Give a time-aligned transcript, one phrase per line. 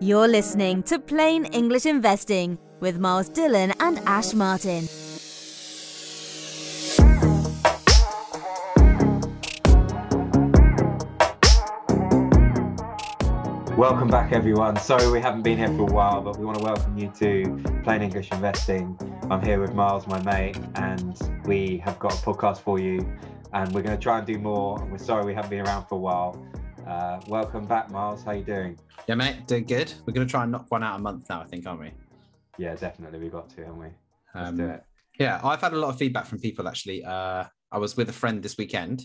[0.00, 4.86] You're listening to Plain English Investing with Miles Dillon and Ash Martin.
[13.76, 14.76] Welcome back, everyone.
[14.76, 17.60] Sorry we haven't been here for a while, but we want to welcome you to
[17.82, 18.96] Plain English Investing.
[19.28, 23.04] I'm here with Miles, my mate, and we have got a podcast for you.
[23.52, 24.78] And we're going to try and do more.
[24.92, 26.40] We're sorry we haven't been around for a while.
[26.88, 28.24] Uh, welcome back, Miles.
[28.24, 28.78] How you doing?
[29.06, 29.92] Yeah, mate, doing good.
[30.06, 31.90] We're going to try and knock one out a month now, I think, aren't we?
[32.56, 33.18] Yeah, definitely.
[33.18, 33.88] We've got to, haven't we?
[34.34, 34.82] Let's Um, do it.
[35.20, 37.04] Yeah, I've had a lot of feedback from people actually.
[37.04, 39.02] Uh, I was with a friend this weekend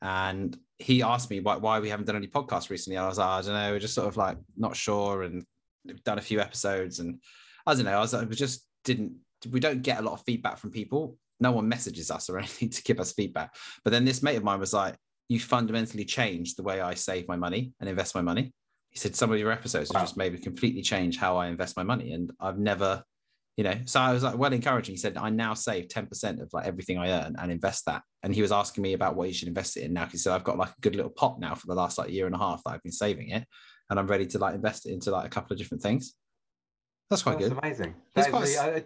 [0.00, 2.96] and he asked me why, why we haven't done any podcasts recently.
[2.96, 5.44] I was like, I don't know, we're just sort of like not sure and
[5.86, 7.20] we've done a few episodes and
[7.66, 7.92] I don't know.
[7.96, 9.14] I was like, we just didn't,
[9.50, 11.16] we don't get a lot of feedback from people.
[11.38, 13.54] No one messages us or anything to give us feedback.
[13.84, 14.96] But then this mate of mine was like,
[15.28, 18.52] you fundamentally changed the way I save my money and invest my money.
[18.90, 20.00] He said some of your episodes Wow.
[20.00, 22.12] have just made me completely change how I invest my money.
[22.12, 23.02] And I've never,
[23.56, 24.92] you know, so I was like, well, encouraging.
[24.94, 28.02] He said, I now save 10% of like everything I earn and invest that.
[28.22, 30.06] And he was asking me about what you should invest it in now.
[30.06, 32.26] He said, I've got like a good little pot now for the last like year
[32.26, 33.46] and a half that I've been saving it.
[33.88, 36.14] And I'm ready to like invest it into like a couple of different things.
[37.08, 37.58] That's quite That's good.
[37.62, 37.94] amazing.
[38.14, 38.82] That quite really-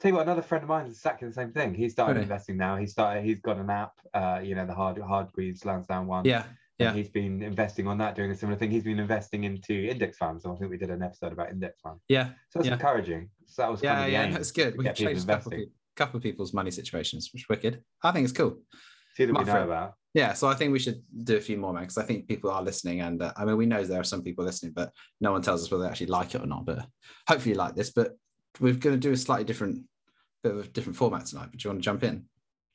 [0.00, 1.74] tell you what, another friend of mine is exactly the same thing.
[1.74, 2.22] He started Really?
[2.24, 2.76] investing now.
[2.76, 3.24] He started.
[3.24, 3.92] He's got an app.
[4.14, 6.24] Uh, you know, the hard Hargreaves Lansdown one.
[6.24, 6.44] Yeah.
[6.80, 6.92] And yeah.
[6.92, 8.70] he's been investing on that, doing a similar thing.
[8.70, 10.46] He's been investing into index funds.
[10.46, 12.04] I think we did an episode about index funds.
[12.08, 12.28] Yeah.
[12.50, 12.74] So that's Yeah.
[12.74, 13.30] encouraging.
[13.46, 14.22] So that was kind Yeah.
[14.22, 14.36] of Yeah.
[14.36, 14.78] That's good.
[14.78, 15.60] We can change a couple, of,
[15.96, 17.82] couple of people's money situations, which is wicked.
[18.04, 18.58] I think it's cool.
[19.16, 19.64] Two that we know friend.
[19.64, 19.94] about.
[20.14, 22.50] Yeah, so I think we should do a few more, man, because I think people
[22.50, 25.32] are listening, and uh, I mean, we know there are some people listening, but no
[25.32, 26.64] one tells us whether they actually like it or not.
[26.64, 26.86] But
[27.28, 27.90] hopefully, you like this.
[27.90, 28.16] But
[28.60, 29.84] we're going to do a slightly different,
[30.42, 31.48] bit of a different format tonight.
[31.50, 32.24] But do you want to jump in?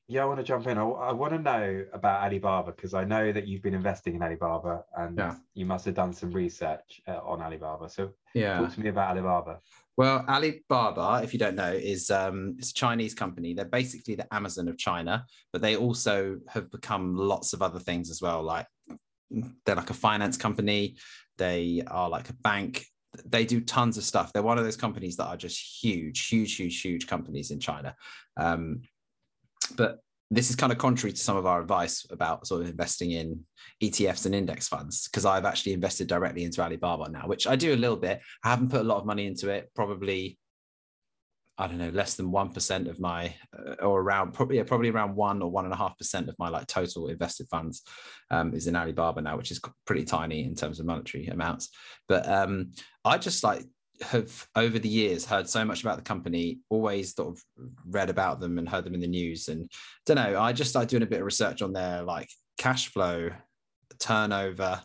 [0.07, 0.77] Yeah, I want to jump in.
[0.77, 4.21] I, I want to know about Alibaba because I know that you've been investing in
[4.21, 5.35] Alibaba and Yeah.
[5.53, 7.89] you must have done some research uh, on Alibaba.
[7.89, 8.59] So Yeah.
[8.59, 9.59] talk to me about Alibaba.
[9.95, 13.53] Well, Alibaba, if you don't know, is um, it's a Chinese company.
[13.53, 18.09] They're basically the Amazon of China, but they also have become lots of other things
[18.09, 18.43] as well.
[18.43, 18.67] Like
[19.65, 20.97] they're like a finance company.
[21.37, 22.85] They are like a bank.
[23.25, 24.33] They do tons of stuff.
[24.33, 27.95] They're one of those companies that are just huge, huge, huge, huge companies in China.
[28.37, 28.81] Um,
[29.75, 29.99] but
[30.31, 33.39] this is kind of contrary to some of our advice about sort of investing in
[33.81, 37.73] ETFs and index funds because I've actually invested directly into Alibaba now, which I do
[37.73, 38.21] a little bit.
[38.43, 40.39] I haven't put a lot of money into it, probably
[41.57, 44.89] I don't know, less than one percent of my, uh, or around probably yeah, probably
[44.89, 47.83] around one or one and a half percent of my like total invested funds
[48.31, 51.69] um, is in Alibaba now, which is pretty tiny in terms of monetary amounts.
[52.07, 52.71] But um,
[53.05, 53.63] I just like
[54.01, 57.43] have over the years heard so much about the company, always sort of
[57.87, 59.69] read about them and heard them in the news, and
[60.05, 60.41] don't know.
[60.41, 63.29] I just started doing a bit of research on their like cash flow,
[63.99, 64.81] turnover,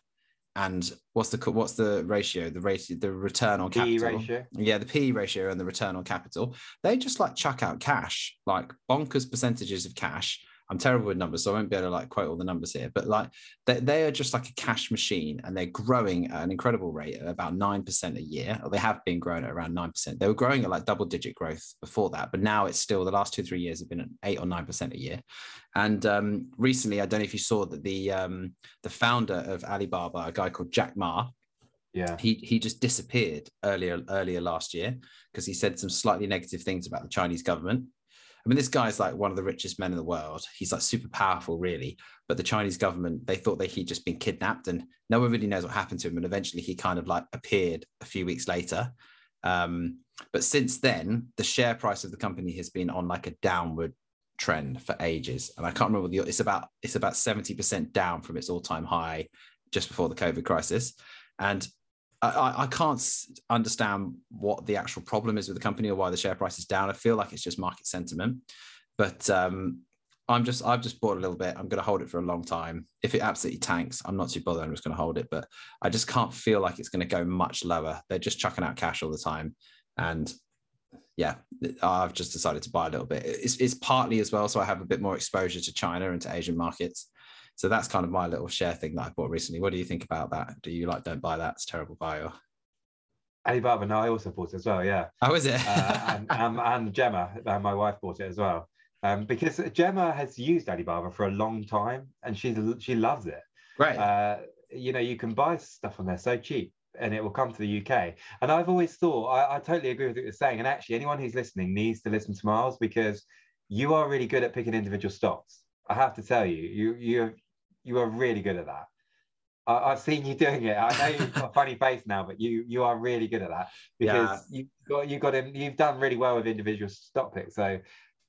[0.59, 4.19] and what's the what's the ratio, the ratio, the return on PE capital.
[4.19, 4.47] ratio.
[4.53, 6.57] Yeah, the PE ratio and the return on capital.
[6.83, 10.45] They just like chuck out cash, like bonkers percentages of cash.
[10.71, 12.73] I'm terrible with numbers, so I won't be able to like quote all the numbers
[12.73, 13.31] here, but like
[13.67, 17.17] they, they are just like a cash machine and they're growing at an incredible rate
[17.17, 20.19] at about 9% a year, or they have been growing at around 9%.
[20.19, 23.11] They were growing at like double digit growth before that, but now it's still the
[23.11, 25.21] last two, three years have been at eight or 9% a year.
[25.75, 28.53] And um, recently, I don't know if you saw that the um,
[28.83, 31.29] the founder of Alibaba, a guy called Jack Ma,
[31.95, 32.17] Yeah.
[32.19, 34.97] he he just disappeared earlier earlier last year
[35.33, 37.85] because he said some slightly negative things about the Chinese government.
[38.49, 40.43] I mean, this guy's like one of the richest men in the world.
[40.57, 41.99] He's like super powerful, really.
[42.29, 45.47] But the Chinese government, they thought that he'd just been kidnapped, and no one really
[45.47, 46.17] knows what happened to him.
[46.17, 48.91] And eventually, he kind of like appeared a few weeks later.
[49.45, 49.99] Um,
[50.33, 53.93] but since then, the share price of the company has been on like a downward
[54.39, 56.27] trend for ages, and I can't remember the.
[56.27, 59.29] It's about it's about seventy percent down from its all time high
[59.73, 60.95] just before the COVID crisis,
[61.39, 61.69] and
[62.21, 63.01] I- I, can't
[63.49, 66.65] understand what the actual problem is with the company or why the share price is
[66.65, 66.91] down.
[66.91, 68.39] I feel like it's just market sentiment,
[68.97, 69.83] but um,
[70.29, 71.55] I'm just I've just bought a little bit.
[71.57, 72.87] I'm going to hold it for a long time.
[73.03, 74.65] If it absolutely tanks, I'm not too bothered.
[74.65, 75.47] I'm just going to hold it, but
[75.81, 78.01] I just can't feel like it's going to go much lower.
[78.09, 79.55] They're just chucking out cash all the time,
[79.97, 80.33] and
[81.17, 81.35] yeah,
[81.83, 83.25] I've just decided to buy a little bit.
[83.25, 86.23] It's, it's partly as well, so I have a bit more exposure to China and
[86.23, 87.11] to Asian markets.
[87.59, 89.61] So that's kind of my little share thing that I bought recently.
[89.61, 90.63] What do you think about that?
[90.63, 91.55] Do you like don't buy that?
[91.55, 92.33] It's terrible buy or
[93.45, 94.85] Alibaba, no, I also bought it as well.
[94.85, 95.07] Yeah.
[95.23, 95.61] oh, is it?
[95.67, 98.69] uh, and, um, and Gemma, uh, my wife, bought it as well.
[99.03, 103.41] Um, because Gemma has used Alibaba for a long time, and she's she loves it.
[103.77, 103.97] Right.
[103.97, 104.39] Uh,
[104.71, 107.59] you know, you can buy stuff on there so cheap, and it will come to
[107.59, 108.15] the UK.
[108.41, 110.61] And I've always thought, I, I totally agree with what you're saying.
[110.61, 113.25] And actually, anyone who's listening needs to listen to Miles because
[113.69, 115.63] you are really good at picking individual stocks.
[115.89, 117.35] I have to tell you, you you
[117.89, 118.87] you are really good at that.
[119.67, 120.77] I, have seen you doing it.
[120.77, 123.51] I know you've got a funny face now, but you you are really good at
[123.51, 123.69] that
[123.99, 124.59] because yeah.
[124.59, 125.55] you got you got in.
[125.55, 127.55] You've done really well with individual stock picks.
[127.55, 127.79] So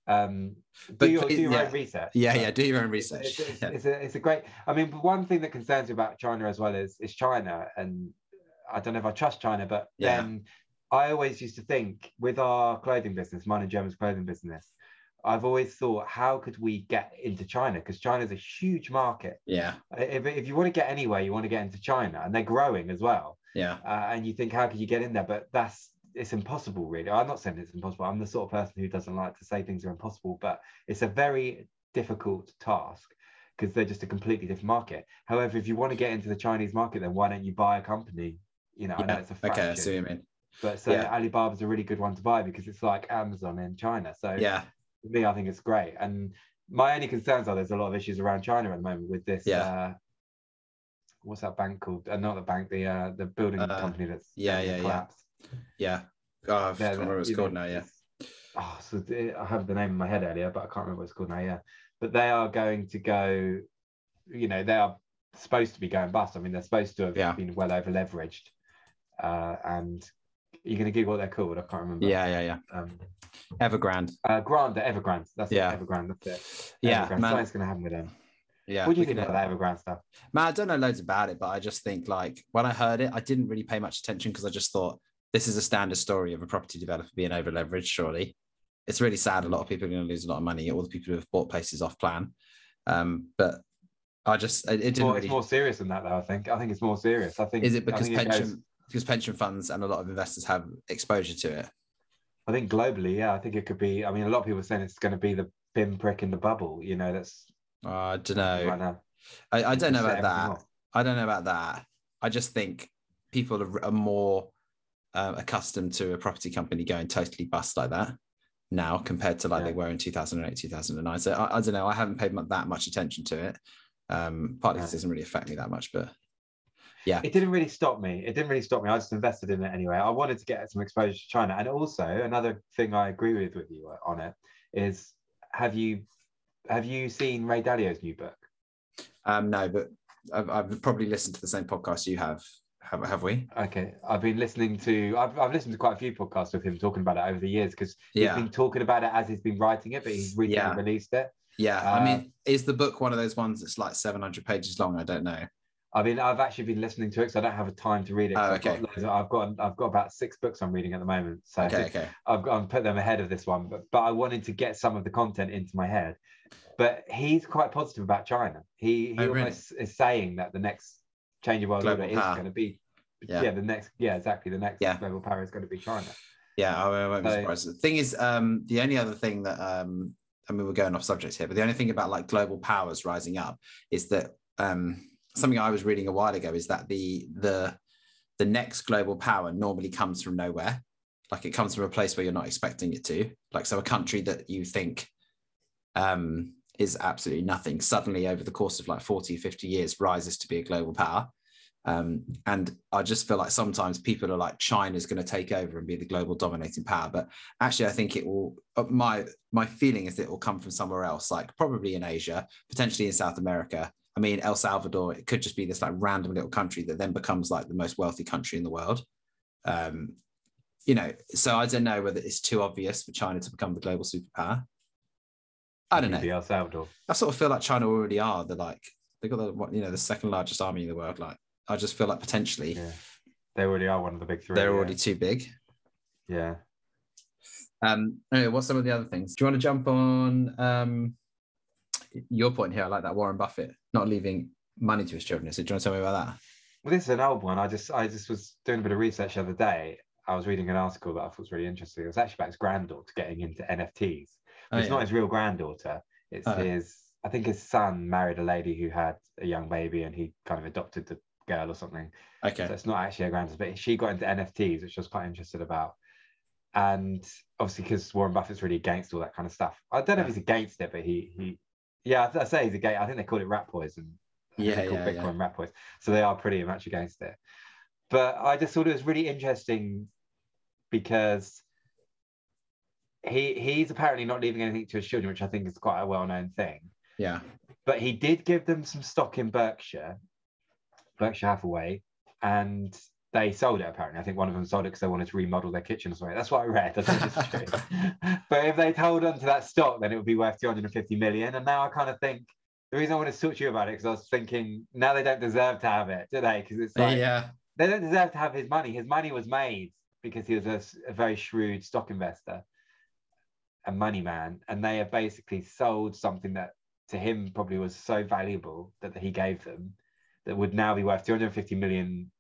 [0.10, 0.56] um,
[0.88, 1.62] but do your, do your yeah.
[1.62, 2.10] own research.
[2.16, 3.28] Yeah, yeah, do your own research.
[3.28, 3.70] It's, it's, yeah.
[3.70, 4.42] it's, a, it's a great.
[4.66, 8.10] I mean, one thing that concerns me about China as well is is China, and
[8.74, 10.18] I don't know if I trust China, but yeah.
[10.18, 10.46] then
[10.92, 14.66] I always used to think with our clothing business, mine and Gemma's clothing business,
[15.24, 17.80] I've always thought, how could we get into China?
[17.80, 19.40] Because China's a huge market.
[19.46, 19.74] Yeah.
[19.98, 22.44] If, if you want to get anywhere, you want to get into China, and they're
[22.44, 23.38] growing as well.
[23.56, 23.78] Yeah.
[23.86, 25.26] Uh, and you think, how could you get in there?
[25.28, 27.10] But that's it's impossible, really.
[27.10, 28.06] I'm not saying it's impossible.
[28.06, 31.02] I'm the sort of person who doesn't like to say things are impossible, but it's
[31.02, 33.10] a very difficult task
[33.58, 35.06] because they're just a completely different market.
[35.26, 37.78] However, if you want to get into the Chinese market, then why don't you buy
[37.78, 38.38] a company?
[38.76, 39.04] You know, yeah.
[39.04, 39.64] I know it's a fraction.
[39.64, 40.24] Okay, I see what you mean.
[40.62, 41.14] But so yeah.
[41.14, 44.14] Alibaba's a really good one to buy because it's like Amazon in China.
[44.18, 44.64] So yeah,
[45.02, 45.96] for me, I think it's great.
[46.00, 46.34] And
[46.70, 49.26] my only concerns are there's a lot of issues around China at the moment with
[49.26, 49.44] this.
[49.46, 49.62] Yeah.
[49.62, 49.94] Uh,
[51.24, 52.08] what's that bank called?
[52.08, 55.24] Uh, not the bank, the uh, the building uh, company that's yeah, yeah, collapsed.
[55.78, 56.02] yeah.
[56.48, 56.54] Yeah.
[56.56, 57.68] Oh, I can't remember what it's called know, now.
[57.68, 57.84] Yeah.
[58.56, 59.04] Oh, so
[59.40, 61.30] I have the name in my head earlier, but I can't remember what it's called
[61.30, 61.40] now.
[61.40, 61.60] Yeah,
[62.00, 63.60] but they are going to go.
[64.32, 64.96] You know, they are
[65.36, 66.36] supposed to be going bust.
[66.36, 67.32] I mean, they're supposed to have yeah.
[67.34, 68.50] been well over leveraged,
[69.22, 70.10] uh, and
[70.64, 71.58] you're going to give what they're called.
[71.58, 72.06] I can't remember.
[72.06, 72.80] Yeah, yeah, yeah.
[72.80, 72.92] Um,
[73.60, 74.12] Evergrande.
[74.28, 75.28] Uh, Grande, Evergrande.
[75.36, 75.72] That's yeah.
[75.72, 76.16] it, Evergrande.
[76.24, 76.76] That's it.
[76.82, 77.20] Yeah, Evergrande.
[77.20, 77.32] man.
[77.32, 78.12] Something's going to happen with them.
[78.68, 78.86] Yeah.
[78.86, 80.00] What do you think about that Evergrande stuff?
[80.32, 83.02] Man, I don't know loads about it, but I just think like when I heard
[83.02, 85.00] it, I didn't really pay much attention because I just thought
[85.34, 87.86] this is a standard story of a property developer being over leveraged.
[87.86, 88.36] Surely,
[88.86, 89.46] it's really sad.
[89.46, 90.70] A lot of people are going to lose a lot of money.
[90.70, 92.34] All the people who have bought places off plan.
[92.86, 93.56] Um, but
[94.26, 95.26] I just it, it didn't more, really.
[95.26, 96.18] It's more serious than that, though.
[96.18, 96.48] I think.
[96.48, 97.40] I think it's more serious.
[97.40, 97.64] I think.
[97.64, 98.32] Is it because pension?
[98.32, 98.58] It goes...
[98.90, 101.70] Because pension funds and a lot of investors have exposure to it.
[102.48, 104.04] I think globally, yeah, I think it could be.
[104.04, 106.32] I mean, a lot of people are saying it's going to be the pinprick in
[106.32, 106.80] the bubble.
[106.82, 107.46] You know, that's.
[107.86, 108.66] Uh, I don't know.
[108.66, 109.02] Right now.
[109.52, 110.64] I, I don't know about that.
[110.94, 111.86] I don't know about that.
[112.22, 112.90] I just think
[113.32, 114.50] people are, are more
[115.14, 118.14] um, accustomed to a property company going totally bust like that
[118.72, 119.68] now compared to like yeah.
[119.68, 121.20] they were in 2008, 2009.
[121.20, 121.88] So I, I, don't know.
[121.88, 123.58] I haven't paid that much attention to it.
[124.10, 126.10] Um, partly because it doesn't really affect me that much, but
[127.10, 127.22] yeah.
[127.24, 128.24] It didn't really stop me.
[128.26, 128.90] It didn't really stop me.
[128.90, 129.98] I just invested in it anyway.
[129.98, 131.56] I wanted to get some exposure to china.
[131.58, 134.34] And also another thing i agree with with you on it
[134.74, 135.14] is
[135.52, 136.04] have you
[136.70, 138.38] have you seen ray dalio's new book?
[139.26, 139.90] Um no but
[140.34, 142.42] i've, I've probably listened to the same podcast you have.
[142.82, 143.48] Have, have we?
[143.56, 143.94] Okay.
[144.08, 147.02] I've been listening to I've, I've listened to quite a few podcasts with him talking
[147.02, 148.36] about it over the years because he's yeah.
[148.36, 150.76] been talking about it as he's been writing it but he's recently yeah.
[150.76, 151.28] released it.
[151.58, 151.80] Yeah.
[151.80, 155.00] Uh, i mean is the book one of those ones that's like 700 pages long?
[155.00, 155.46] I don't know
[155.94, 158.14] I mean, I've actually been listening to it, so I don't have a time to
[158.14, 158.36] read it.
[158.36, 158.72] Oh, okay.
[158.72, 161.64] I've got, I've got, I've got about six books I'm reading at the moment, so
[161.64, 162.08] okay, okay.
[162.28, 163.68] I've, I've put them ahead of this one.
[163.68, 166.16] But but I wanted to get some of the content into my head.
[166.78, 168.62] But he's quite positive about China.
[168.76, 169.84] He he oh, almost really?
[169.84, 171.00] is saying that the next
[171.44, 172.32] change of world global order power.
[172.32, 172.80] is going to be
[173.28, 173.42] yeah.
[173.42, 173.52] yeah.
[173.52, 174.98] the next yeah exactly the next yeah.
[174.98, 176.08] global power is going to be China.
[176.56, 177.68] Yeah, I won't be surprised.
[177.68, 180.14] The thing is, um, the only other thing that um,
[180.50, 183.06] I mean, we're going off subject here, but the only thing about like global powers
[183.06, 183.58] rising up
[183.92, 185.09] is that um
[185.40, 187.78] something I was reading a while ago is that the the
[188.38, 190.84] the next global power normally comes from nowhere.
[191.32, 193.30] Like it comes from a place where you're not expecting it to.
[193.54, 195.08] Like so a country that you think
[195.96, 200.48] um, is absolutely nothing suddenly over the course of like 40, 50 years rises to
[200.48, 201.28] be a global power.
[201.86, 205.78] Um, and I just feel like sometimes people are like China's going to take over
[205.78, 207.30] and be the global dominating power, but
[207.62, 208.56] actually I think it will.
[208.76, 212.48] Uh, my my feeling is it will come from somewhere else, like probably in Asia,
[212.70, 216.34] potentially in South America, I mean, El Salvador, it could just be this like random
[216.34, 219.02] little country that then becomes like the most wealthy country in the world.
[219.64, 220.10] Um,
[220.86, 223.80] you know, so I don't know whether it's too obvious for China to become the
[223.80, 224.66] global superpower.
[225.90, 226.20] I don't know.
[226.20, 226.90] El Salvador.
[227.08, 228.44] I sort of feel like China already are.
[228.44, 228.84] They're like
[229.22, 231.18] they've got the you know the second largest army in the world.
[231.18, 231.38] Like
[231.70, 232.92] I just feel like potentially yeah.
[233.56, 234.56] they already are one of the big three.
[234.56, 234.76] They're yeah.
[234.76, 235.46] already too big.
[236.28, 236.56] Yeah.
[237.82, 238.18] Um.
[238.34, 239.34] Anyway, what's some of the other things?
[239.34, 241.14] Do you want to jump on um
[242.30, 242.84] your point here?
[242.84, 244.50] I like that Warren Buffett not leaving
[244.80, 245.52] money to his children.
[245.52, 246.38] So do you want to tell me about that?
[246.84, 247.60] Well, this is an old one.
[247.60, 249.98] I just I just was doing a bit of research the other day.
[250.28, 252.04] I was reading an article that I thought was really interesting.
[252.04, 254.30] It was actually about his granddaughter getting into NFTs.
[254.72, 254.90] Oh, it's yeah.
[254.90, 256.02] not his real granddaughter.
[256.32, 256.54] It's oh.
[256.54, 256.96] his.
[257.26, 260.60] I think his son married a lady who had a young baby, and he kind
[260.60, 262.10] of adopted the girl or something.
[262.46, 262.68] Okay.
[262.68, 265.26] So it's not actually a granddaughter, but she got into NFTs, which I was quite
[265.26, 265.96] interested about.
[266.76, 267.28] And
[267.60, 269.82] obviously, because Warren Buffett's really against all that kind of stuff.
[269.92, 270.30] I don't know yeah.
[270.30, 271.60] if he's against it, but he he
[272.04, 272.96] yeah, I, say he's a gay.
[272.96, 274.18] I think they call it rat poison.
[274.58, 275.44] Yeah, yeah, Bitcoin yeah.
[275.44, 275.74] rat poison.
[276.02, 277.36] So they are pretty much against it.
[278.10, 280.08] But I just thought it was really interesting
[280.92, 281.62] because
[283.24, 286.08] he he's apparently not leaving anything to his children, which I think is quite a
[286.08, 286.82] well-known thing.
[287.18, 287.42] Yeah.
[287.86, 290.18] But he did give them some stock in Berkshire,
[291.18, 292.02] Berkshire Hathaway,
[292.42, 292.98] and
[293.32, 294.20] they sold it apparently.
[294.20, 296.16] I think one of them sold it because they wanted to remodel their kitchen or
[296.16, 296.36] something.
[296.36, 296.98] That's what I read.
[296.98, 298.40] I think it's true.
[298.50, 301.56] but if they'd hold on to that stock, then it would be worth 250 million.
[301.56, 302.42] And now I kind of think
[302.92, 305.14] the reason I want to talk to you about it because I was thinking now
[305.14, 306.62] they don't deserve to have it, do they?
[306.62, 308.92] Because it's like yeah, they don't deserve to have his money.
[308.92, 309.92] His money was made
[310.24, 312.64] because he was a, a very shrewd stock investor,
[313.86, 316.72] a money man, and they have basically sold something that
[317.10, 319.94] to him probably was so valuable that he gave them
[320.46, 322.32] that would now be worth 250 million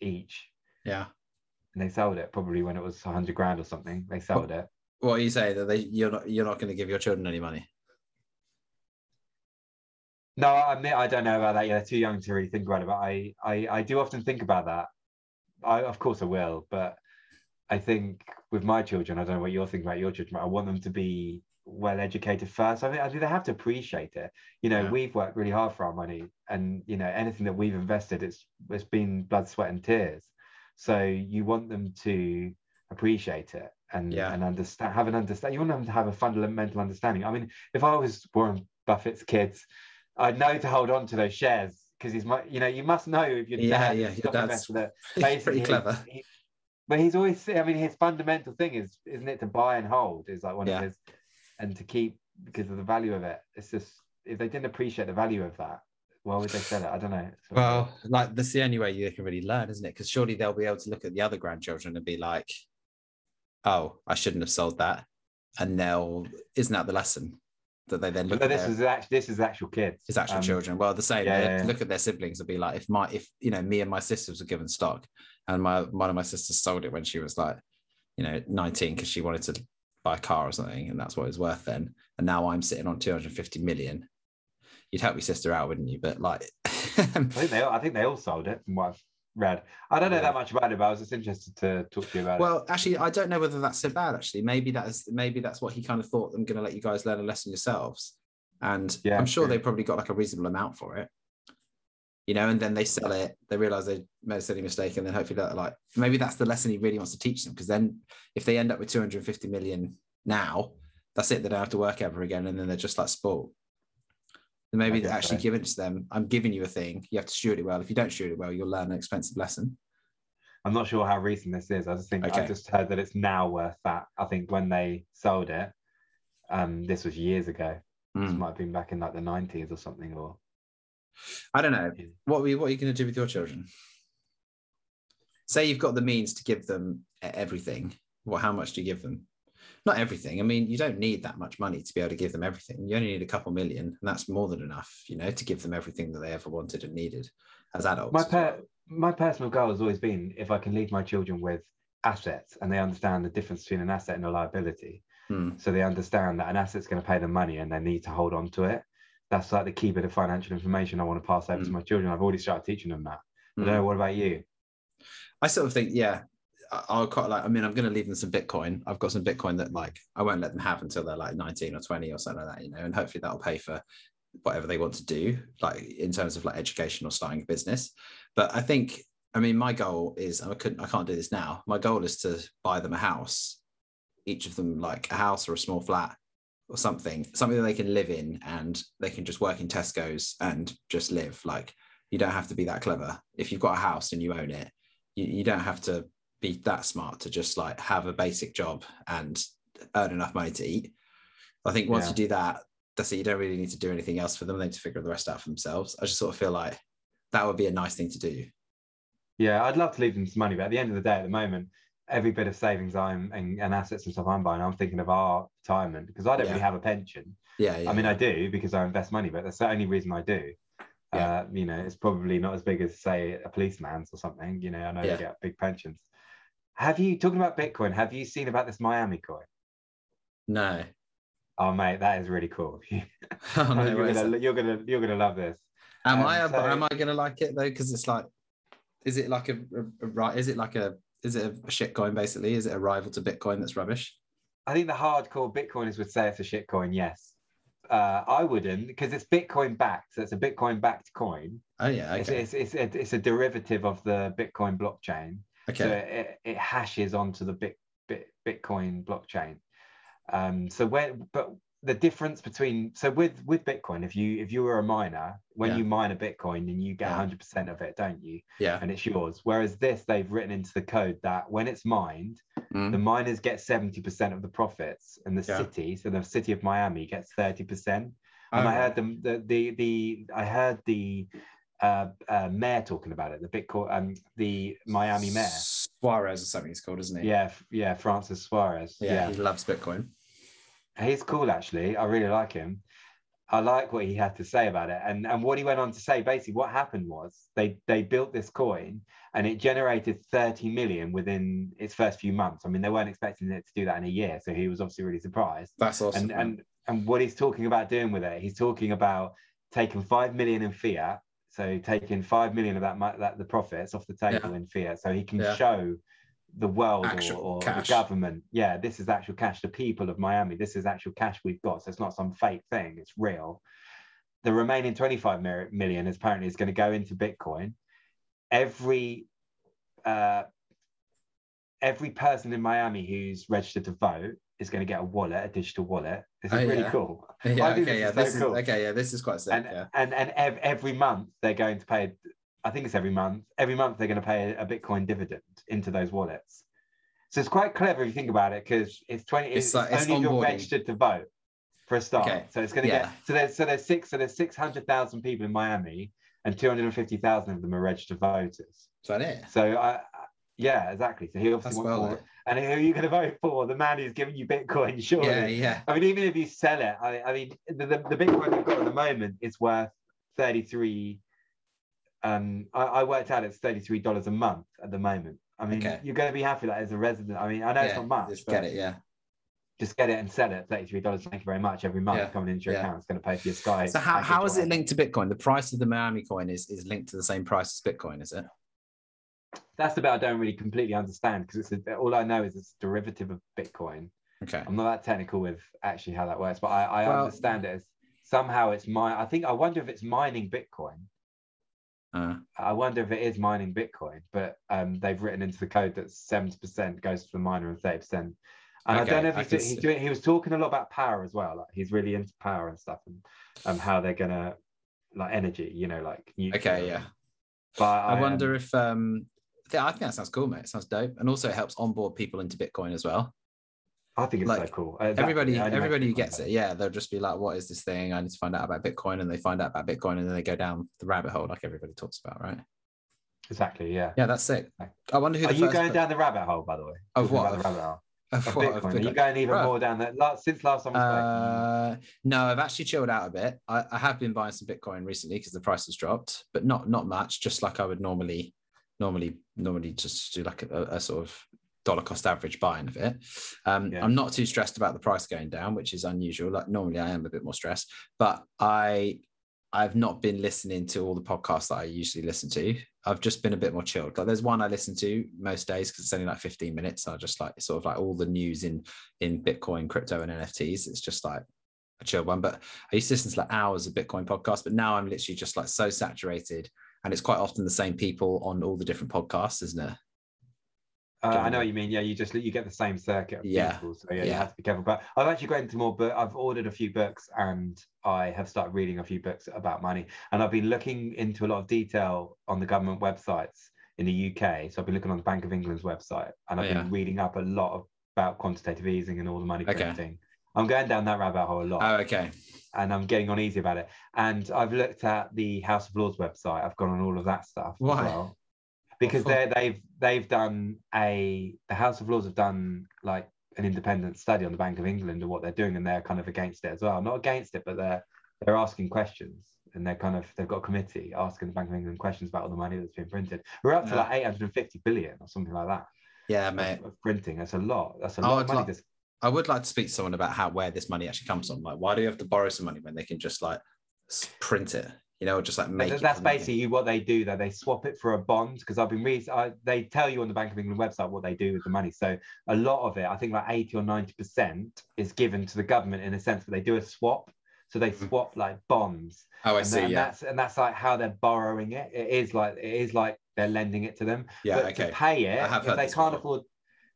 [0.00, 0.48] each.
[0.84, 1.06] yeah.
[1.74, 4.04] And they sold it probably when it was 100 grand or something.
[4.10, 4.66] They sold it.
[4.98, 7.26] What are you saying that they you're not you're not going to give your children
[7.28, 7.64] any money?
[10.36, 11.68] No, I admit I don't know about that.
[11.68, 12.86] Yeah, they're too young to really think about it.
[12.86, 14.86] But I, I, I do often think about that.
[15.62, 16.66] I, of course, I will.
[16.70, 16.96] But
[17.68, 20.40] I think with my children, I don't know what you're thinking about your children.
[20.40, 22.82] But I want them to be well educated first.
[22.84, 24.30] I think I think they have to appreciate it.
[24.62, 24.90] You know, Yeah.
[24.90, 28.46] we've worked really hard for our money, and you know, anything that we've invested, it's
[28.70, 30.24] it's been blood, sweat, and tears.
[30.76, 32.52] So you want them to
[32.90, 34.32] appreciate it and Yeah.
[34.32, 35.54] and understand, have an understand.
[35.54, 37.24] You want them to have a fundamental understanding.
[37.24, 39.64] I mean, if I was Warren Buffett's kids,
[40.16, 43.06] I'd know to hold on to those shares because he's my, you know, you must
[43.08, 44.92] know if your Yeah, yeah, your dad's that
[45.44, 45.96] pretty clever.
[46.08, 46.24] he-
[46.88, 50.28] but he's always I mean his fundamental thing is isn't it to buy and hold
[50.28, 50.78] is like one Yeah.
[50.78, 50.98] of his
[51.60, 53.38] and to keep because of the value of it.
[53.54, 53.92] It's just
[54.24, 55.80] if they didn't appreciate the value of that,
[56.22, 56.86] why would they sell it?
[56.88, 57.18] I don't know.
[57.18, 59.90] It's- Well, like that's the only way you can really learn, isn't it?
[59.94, 62.48] Because surely they'll be able to look at the other grandchildren and be like,
[63.64, 65.04] "Oh, I shouldn't have sold that,"
[65.58, 66.26] and they'll
[66.56, 67.40] isn't that the lesson
[67.88, 70.02] that they then look no, this their, is actually this is actual kids.
[70.06, 70.78] his actual Um, children?
[70.78, 71.26] Well, the same.
[71.26, 71.64] yeah, yeah.
[71.66, 74.00] look at their siblings and be like, "If my if you know me and my
[74.00, 75.06] sisters were given stock,
[75.48, 77.58] and my one of my sisters sold it when she was like,
[78.16, 79.66] you know, nineteen because she wanted to
[80.04, 82.62] buy a car or something, and that's what it was worth then, and now I'm
[82.62, 84.08] sitting on two hundred fifty million.
[84.90, 85.98] You'd help your sister out, wouldn't you?
[86.00, 86.70] But like, I
[87.02, 89.02] think they all, I think they all sold it from what I've
[89.36, 89.62] read.
[89.90, 90.22] I don't know Yeah.
[90.22, 92.42] that much about it, but I was just interested to talk to you about it.
[92.42, 94.14] Well, actually, I don't know whether that's so bad.
[94.16, 96.34] Actually, maybe that's maybe that's what he kind of thought.
[96.34, 98.14] I'm going to let you guys learn a lesson yourselves,
[98.60, 99.54] and Yeah, I'm sure true.
[99.54, 101.08] they probably got like a reasonable amount for it.
[102.30, 103.36] You know, and then they sell it.
[103.48, 106.46] They realize they made a silly mistake, and then hopefully that like maybe that's the
[106.46, 107.54] lesson he really wants to teach them.
[107.54, 107.98] Because then,
[108.36, 110.70] if they end up with 250 million now,
[111.16, 111.42] that's it.
[111.42, 113.50] They don't have to work ever again, and then they're just like sport.
[114.72, 115.42] And maybe they guess actually so.
[115.42, 116.06] give it to them.
[116.12, 117.04] I'm giving you a thing.
[117.10, 117.80] You have to steward it well.
[117.80, 119.76] If you don't steward it well, you'll learn an expensive lesson.
[120.64, 121.88] I'm not sure how recent this is.
[121.88, 122.42] I just think Okay.
[122.42, 124.04] I just heard that it's now worth that.
[124.16, 125.68] I think when they sold it,
[126.48, 127.80] um, this was years ago.
[128.14, 128.38] This Mm.
[128.38, 130.14] might have been back in like the 90s or something.
[130.14, 130.36] Or
[131.54, 131.92] I don't know.
[132.24, 133.66] What are you, what are you going to do with your children?
[135.46, 137.94] Say you've got the means to give them everything.
[138.24, 139.22] Well, how much do you give them?
[139.84, 140.40] Not everything.
[140.40, 142.86] I mean, you don't need that much money to be able to give them everything.
[142.86, 145.62] You only need a couple million, and that's more than enough, you know, to give
[145.62, 147.28] them everything that they ever wanted and needed
[147.74, 148.12] as adults.
[148.12, 151.60] my per- my personal goal has always been if I can leave my children with
[152.04, 155.02] assets and they understand the difference between an asset and a liability.
[155.28, 155.50] Hmm.
[155.58, 158.10] So they understand that an asset's going to pay them money and they need to
[158.10, 158.82] hold on to it.
[159.30, 161.72] That's like the key bit of financial information I want to pass over to Mm.
[161.74, 162.12] my children.
[162.12, 163.20] I've already started teaching them that.
[163.56, 163.84] Know.
[163.84, 164.42] What about you?
[165.42, 166.22] I sort of think, yeah,
[166.72, 167.44] I- I'll quite like.
[167.44, 168.82] I mean, I'm going to leave them some Bitcoin.
[168.86, 171.74] I've got some Bitcoin that like I won't let them have until they're like 19
[171.74, 172.78] or 20 or something like that, you know.
[172.78, 173.82] And hopefully that'll pay for
[174.42, 177.90] whatever they want to do, like in terms of like education or starting a business.
[178.36, 179.00] But I think,
[179.34, 181.62] I mean, my goal is I couldn't, I can't do this now.
[181.66, 183.60] My goal is to buy them a house,
[184.24, 186.16] each of them like a house or a small flat
[186.70, 190.36] or something, something that they can live in and they can just work in Tesco's
[190.40, 191.40] and just live.
[191.44, 191.74] Like
[192.10, 193.18] you don't have to be that clever.
[193.36, 194.70] If you've got a house and you own it,
[195.16, 196.06] you, you don't have to
[196.40, 199.42] be that smart to just like have a basic job and
[199.96, 200.92] earn enough money to eat.
[201.64, 202.10] I think once Yeah.
[202.10, 202.60] you do that,
[202.96, 203.16] that's it.
[203.16, 204.58] You don't really need to do anything else for them.
[204.58, 205.96] They need to figure the rest out for themselves.
[206.00, 206.78] I just sort of feel like
[207.32, 208.46] that would be a nice thing to do.
[209.38, 211.16] Yeah, I'd love to leave them some money, but at the end of the day,
[211.16, 211.68] at the moment,
[212.10, 215.08] every bit of savings I'm and, and assets and stuff I'm buying, I'm thinking of
[215.08, 216.52] our retirement because I don't Yeah.
[216.52, 217.36] really have a pension.
[217.58, 217.78] Yeah.
[217.78, 218.06] yeah I mean.
[218.06, 220.52] I do because I invest money, but that's the only reason I do.
[221.14, 221.40] Yeah.
[221.40, 224.60] Uh, you know, it's probably not as big as say a policeman's or something.
[224.60, 225.16] You know, I know Yeah.
[225.16, 225.98] they get big pensions.
[226.74, 227.92] Have you talking about Bitcoin?
[227.92, 229.44] Have you seen about this Miami coin?
[230.48, 230.82] no.
[231.58, 232.80] Oh, mate, that is really cool.
[233.56, 235.58] Oh, no, you're, gonna, you're gonna you're gonna love this.
[236.06, 237.68] am um, I so- am I gonna like it though?
[237.68, 238.24] Because it's like,
[239.04, 240.38] is it like a, a, a right?
[240.38, 242.54] Is it like a is it a shit coin basically?
[242.54, 244.16] Is it a rival to Bitcoin that's rubbish?
[244.66, 246.92] I think the hardcore Bitcoiners would say it's a shit coin.
[246.92, 247.34] Yes,
[247.90, 250.14] uh, I wouldn't because it's Bitcoin backed.
[250.14, 251.60] So it's a Bitcoin backed coin.
[251.80, 252.14] Oh yeah.
[252.14, 252.40] It's, Okay.
[252.40, 255.38] it's, it's, a, it's a derivative of the Bitcoin blockchain.
[255.74, 256.38] So okay.
[256.44, 259.56] it, it hashes onto the Bit, Bit, Bitcoin blockchain.
[260.32, 261.50] Um, so when, but
[261.82, 265.70] the difference between so with with bitcoin if you if you were a miner when
[265.70, 265.76] Yeah.
[265.78, 267.16] you mine a bitcoin then you get Yeah.
[267.26, 268.78] 100% of it don't you Yeah.
[268.82, 272.36] and it's yours whereas this they've written into the code that when it's mined
[272.74, 272.92] Mm.
[272.92, 275.56] the miners get 70% of the profits and the Yeah.
[275.58, 278.12] city so the city of miami gets 30% and
[278.52, 281.26] Oh, i heard them the the, the i heard the
[281.82, 285.46] uh, uh mayor talking about it the bitcoin um the miami mayor
[286.02, 287.28] Suarez or something he's called, isn't he?
[287.28, 290.08] yeah yeah francis suarez Yeah, yeah he loves Bitcoin.
[291.00, 291.96] He's cool, actually.
[291.96, 292.82] I really like him.
[293.52, 295.90] I like what he had to say about it, and and what he went on
[295.90, 296.22] to say.
[296.22, 299.00] Basically, what happened was they they built this coin,
[299.34, 302.64] and it generated 30 million within its first few months.
[302.64, 304.80] I mean, they weren't expecting it to do that in a year, so he was
[304.80, 305.72] obviously really surprised.
[305.78, 306.30] That's awesome.
[306.30, 309.32] And and and what he's talking about doing with it, he's talking about
[309.72, 311.18] taking five million in fiat.
[311.48, 314.56] So taking five million of that that the profits off the table Yeah.
[314.58, 315.56] in fiat, so he can Yeah.
[315.56, 315.96] show
[316.58, 317.88] the world or, Actual or the cash.
[317.88, 319.60] government, yeah, this is actual cash.
[319.60, 321.82] The people of Miami, this is actual cash we've got.
[321.82, 323.62] So it's not some fake thing; it's real.
[324.44, 327.74] The remaining 25 mi- million is apparently is going to go into Bitcoin.
[328.50, 329.26] Every
[330.04, 330.44] uh,
[331.82, 335.48] every person in Miami who's registered to vote is going to get a wallet, a
[335.48, 336.22] digital wallet.
[336.42, 336.90] This is Oh, really yeah.
[336.90, 337.26] cool.
[337.44, 338.56] yeah, okay, yeah, so this is cool.
[338.56, 339.54] okay, yeah, this is quite sick.
[339.54, 339.84] and yeah.
[339.94, 342.12] and and ev- every month they're going to pay
[342.64, 343.44] i think it's every month.
[343.58, 346.64] Every month they're going to pay a, bitcoin dividend into those wallets.
[347.30, 349.92] So it's quite clever if you think about it because it's 20 It's it's, like-
[349.92, 351.26] it's only if you're registered to vote
[351.88, 352.26] for a start.
[352.26, 353.02] Okay, so it's going to yeah.
[353.02, 356.12] get so there's so there's six so there's 600000 people in miami
[356.44, 358.58] and 250000 of them are registered voters.
[358.60, 359.44] Is that it?
[359.50, 360.00] so i I-
[360.56, 361.30] yeah exactly.
[361.32, 362.20] So he obviously That's wants well more.
[362.46, 363.66] and who are you going to vote for?
[363.66, 365.28] The man who's giving you bitcoin surely.
[365.28, 365.80] Yeah, yeah.
[365.88, 368.66] I mean, even if you sell it, I, I mean, the, the, the Bitcoin we've
[368.66, 369.88] got at the moment is worth
[370.36, 371.18] 33.
[372.22, 375.38] Um, I, I worked out it's $33 a month at the moment.
[375.58, 376.00] I mean, Okay.
[376.02, 377.38] you're going to be happy that as a resident.
[377.38, 378.94] I mean, I know it's not much, Just get it, yeah.
[379.78, 380.66] just get it and sell it.
[380.68, 381.02] $33.
[381.22, 381.84] Thank you very much.
[381.84, 382.80] Every month Yeah, coming into your yeah.
[382.80, 383.86] account, it's going to pay for your Sky.
[383.86, 385.28] So how, how is it linked to Bitcoin?
[385.28, 388.22] The price of the Miami coin is, is linked to the same price as Bitcoin,
[388.22, 388.44] is it?
[389.76, 392.54] That's the bit I don't really completely understand because it's a, all I know is
[392.54, 394.08] it's a derivative of Bitcoin.
[394.42, 394.62] Okay.
[394.66, 397.68] I'm not that technical with actually how that works, but I, I Well- understand it
[397.68, 397.84] as
[398.22, 399.18] somehow it's my.
[399.20, 400.98] I think I wonder if it's mining Bitcoin.
[402.12, 405.94] Uh, I wonder if it is mining Bitcoin, but um, they've written into the code
[405.94, 408.34] that seventy percent goes to the miner and thirty percent.
[408.86, 410.00] And I don't know if he's, can do- he's doing.
[410.00, 411.56] He was talking a lot about power as well.
[411.56, 413.16] Like he's really into power and stuff, and
[413.66, 414.56] um, how they're gonna
[415.14, 415.70] like energy.
[415.74, 416.74] You know, like nuclear.
[416.74, 417.02] okay, yeah.
[417.78, 419.26] But I um, wonder if um
[419.72, 420.60] yeah, I think that sounds cool, mate.
[420.60, 421.14] It sounds dope.
[421.18, 423.34] And also it helps onboard people into Bitcoin as well.
[424.22, 424.96] I think it's so like, cool.
[425.00, 427.68] Exactly, everybody it only everybody who gets it, yeah, they'll just be like, what is
[427.68, 428.12] this thing?
[428.12, 429.20] I need to find out about Bitcoin.
[429.20, 431.60] And they find out about Bitcoin and then they go down the rabbit hole like
[431.64, 432.58] everybody talks about, right?
[433.50, 433.92] Exactly.
[433.94, 434.12] Yeah.
[434.16, 434.68] Yeah, that's sick.
[435.12, 436.92] I wonder who Are you going per- down the rabbit hole, by the way?
[437.16, 437.50] Of what?
[437.52, 438.00] The rabbit hole.
[438.32, 438.94] of Of what- of Bitcoin.
[438.94, 439.64] Are you going even Bruh.
[439.64, 440.16] more down that?
[440.16, 440.94] Last, since last time.
[440.94, 443.58] Uh, no, I've actually chilled out a bit.
[443.66, 446.88] I, I have been buying some Bitcoin recently because the price has dropped, but not
[446.88, 447.40] not much.
[447.40, 448.54] Just like I would normally,
[449.00, 451.36] normally, normally just do like a, a sort of
[451.84, 453.16] dollar cost average buying of it.
[453.66, 454.04] Um, Yeah.
[454.04, 456.50] I'm not too stressed about the price going down, which is unusual.
[456.50, 459.20] Like normally, I am a bit more stressed, but I
[459.72, 462.76] I've not been listening to all the podcasts that I usually listen to.
[463.06, 464.18] I've just been a bit more chilled.
[464.18, 467.06] Like there's one I listen to most days because it's only like 15 minutes.
[467.06, 468.82] And I just like sort of like all the news in
[469.20, 470.88] in Bitcoin, crypto, and NFTs.
[470.88, 471.42] It's just like
[472.00, 472.40] a chill one.
[472.40, 472.62] But
[472.92, 475.56] I used to listen to like hours of Bitcoin podcasts, but now I'm literally just
[475.56, 476.68] like so saturated.
[477.04, 479.94] And it's quite often the same people on all the different podcasts, isn't it?
[481.22, 481.90] Uh, I know what you mean.
[481.90, 484.50] Yeah, you just you get the same circuit of Yeah, people, so yeah, you have
[484.50, 484.82] to be careful.
[484.82, 485.94] But I've actually got into more.
[485.94, 489.82] But I've ordered a few books, and I have started reading a few books about
[489.82, 490.06] money.
[490.32, 494.12] And I've been looking into a lot of detail on the government websites in the
[494.34, 494.72] UK.
[494.72, 497.18] So I've been looking on the Bank of England's website, and I've Oh, been reading
[497.18, 497.84] up a lot
[498.16, 499.90] about quantitative easing and all the money printing.
[499.92, 500.18] Okay.
[500.56, 502.30] I'm going down that rabbit hole a lot Oh, okay.
[502.74, 503.88] and I'm getting on easy about it.
[504.16, 506.64] And I've looked at the House of Lords website.
[506.64, 507.98] I've gone on all of that stuff Why?
[508.00, 508.36] as well.
[509.00, 514.18] Because they they've they've done a the House of Lords have done like an independent
[514.18, 516.64] study on the Bank of England and what they're doing, and they're kind of against
[516.64, 517.00] it as well.
[517.02, 518.04] Not against it, but they're
[518.44, 519.46] they're asking questions.
[519.74, 522.42] And they're kind of they've got a committee asking the Bank of England questions about
[522.42, 523.40] all the money that's been printed.
[523.64, 523.96] We're up to Yeah.
[524.02, 525.86] like 850 billion or something like that
[526.28, 526.80] Yeah, mate.
[526.84, 527.38] of printing.
[527.38, 527.96] That's a lot.
[528.02, 528.66] That's a I lot of money.
[528.66, 528.84] like-
[529.22, 531.62] I would like to speak to someone about how where this money actually comes from.
[531.62, 533.60] Like, why do you have to borrow some money when they can just like
[534.40, 534.90] print it?
[535.20, 535.98] You know, just like make.
[536.00, 539.04] That's basically what they do though they swap it for a bond because i've been
[539.04, 541.68] reading they tell you on the bank of england website what they do with the
[541.70, 542.16] money so
[542.48, 545.62] a lot of it i think like 80 or 90 percent is given to the
[545.62, 547.30] government in a sense that they do a swap
[547.68, 548.08] so they Mhm.
[548.08, 549.76] swap like bonds Oh, I and, see.
[549.76, 550.04] tha- and yeah.
[550.04, 553.48] that's and that's like how they're borrowing it it is like it is like they're
[553.48, 554.56] lending it to them Yeah.
[554.56, 554.86] but Okay.
[554.86, 556.16] to pay it if they can't before.
[556.16, 556.42] afford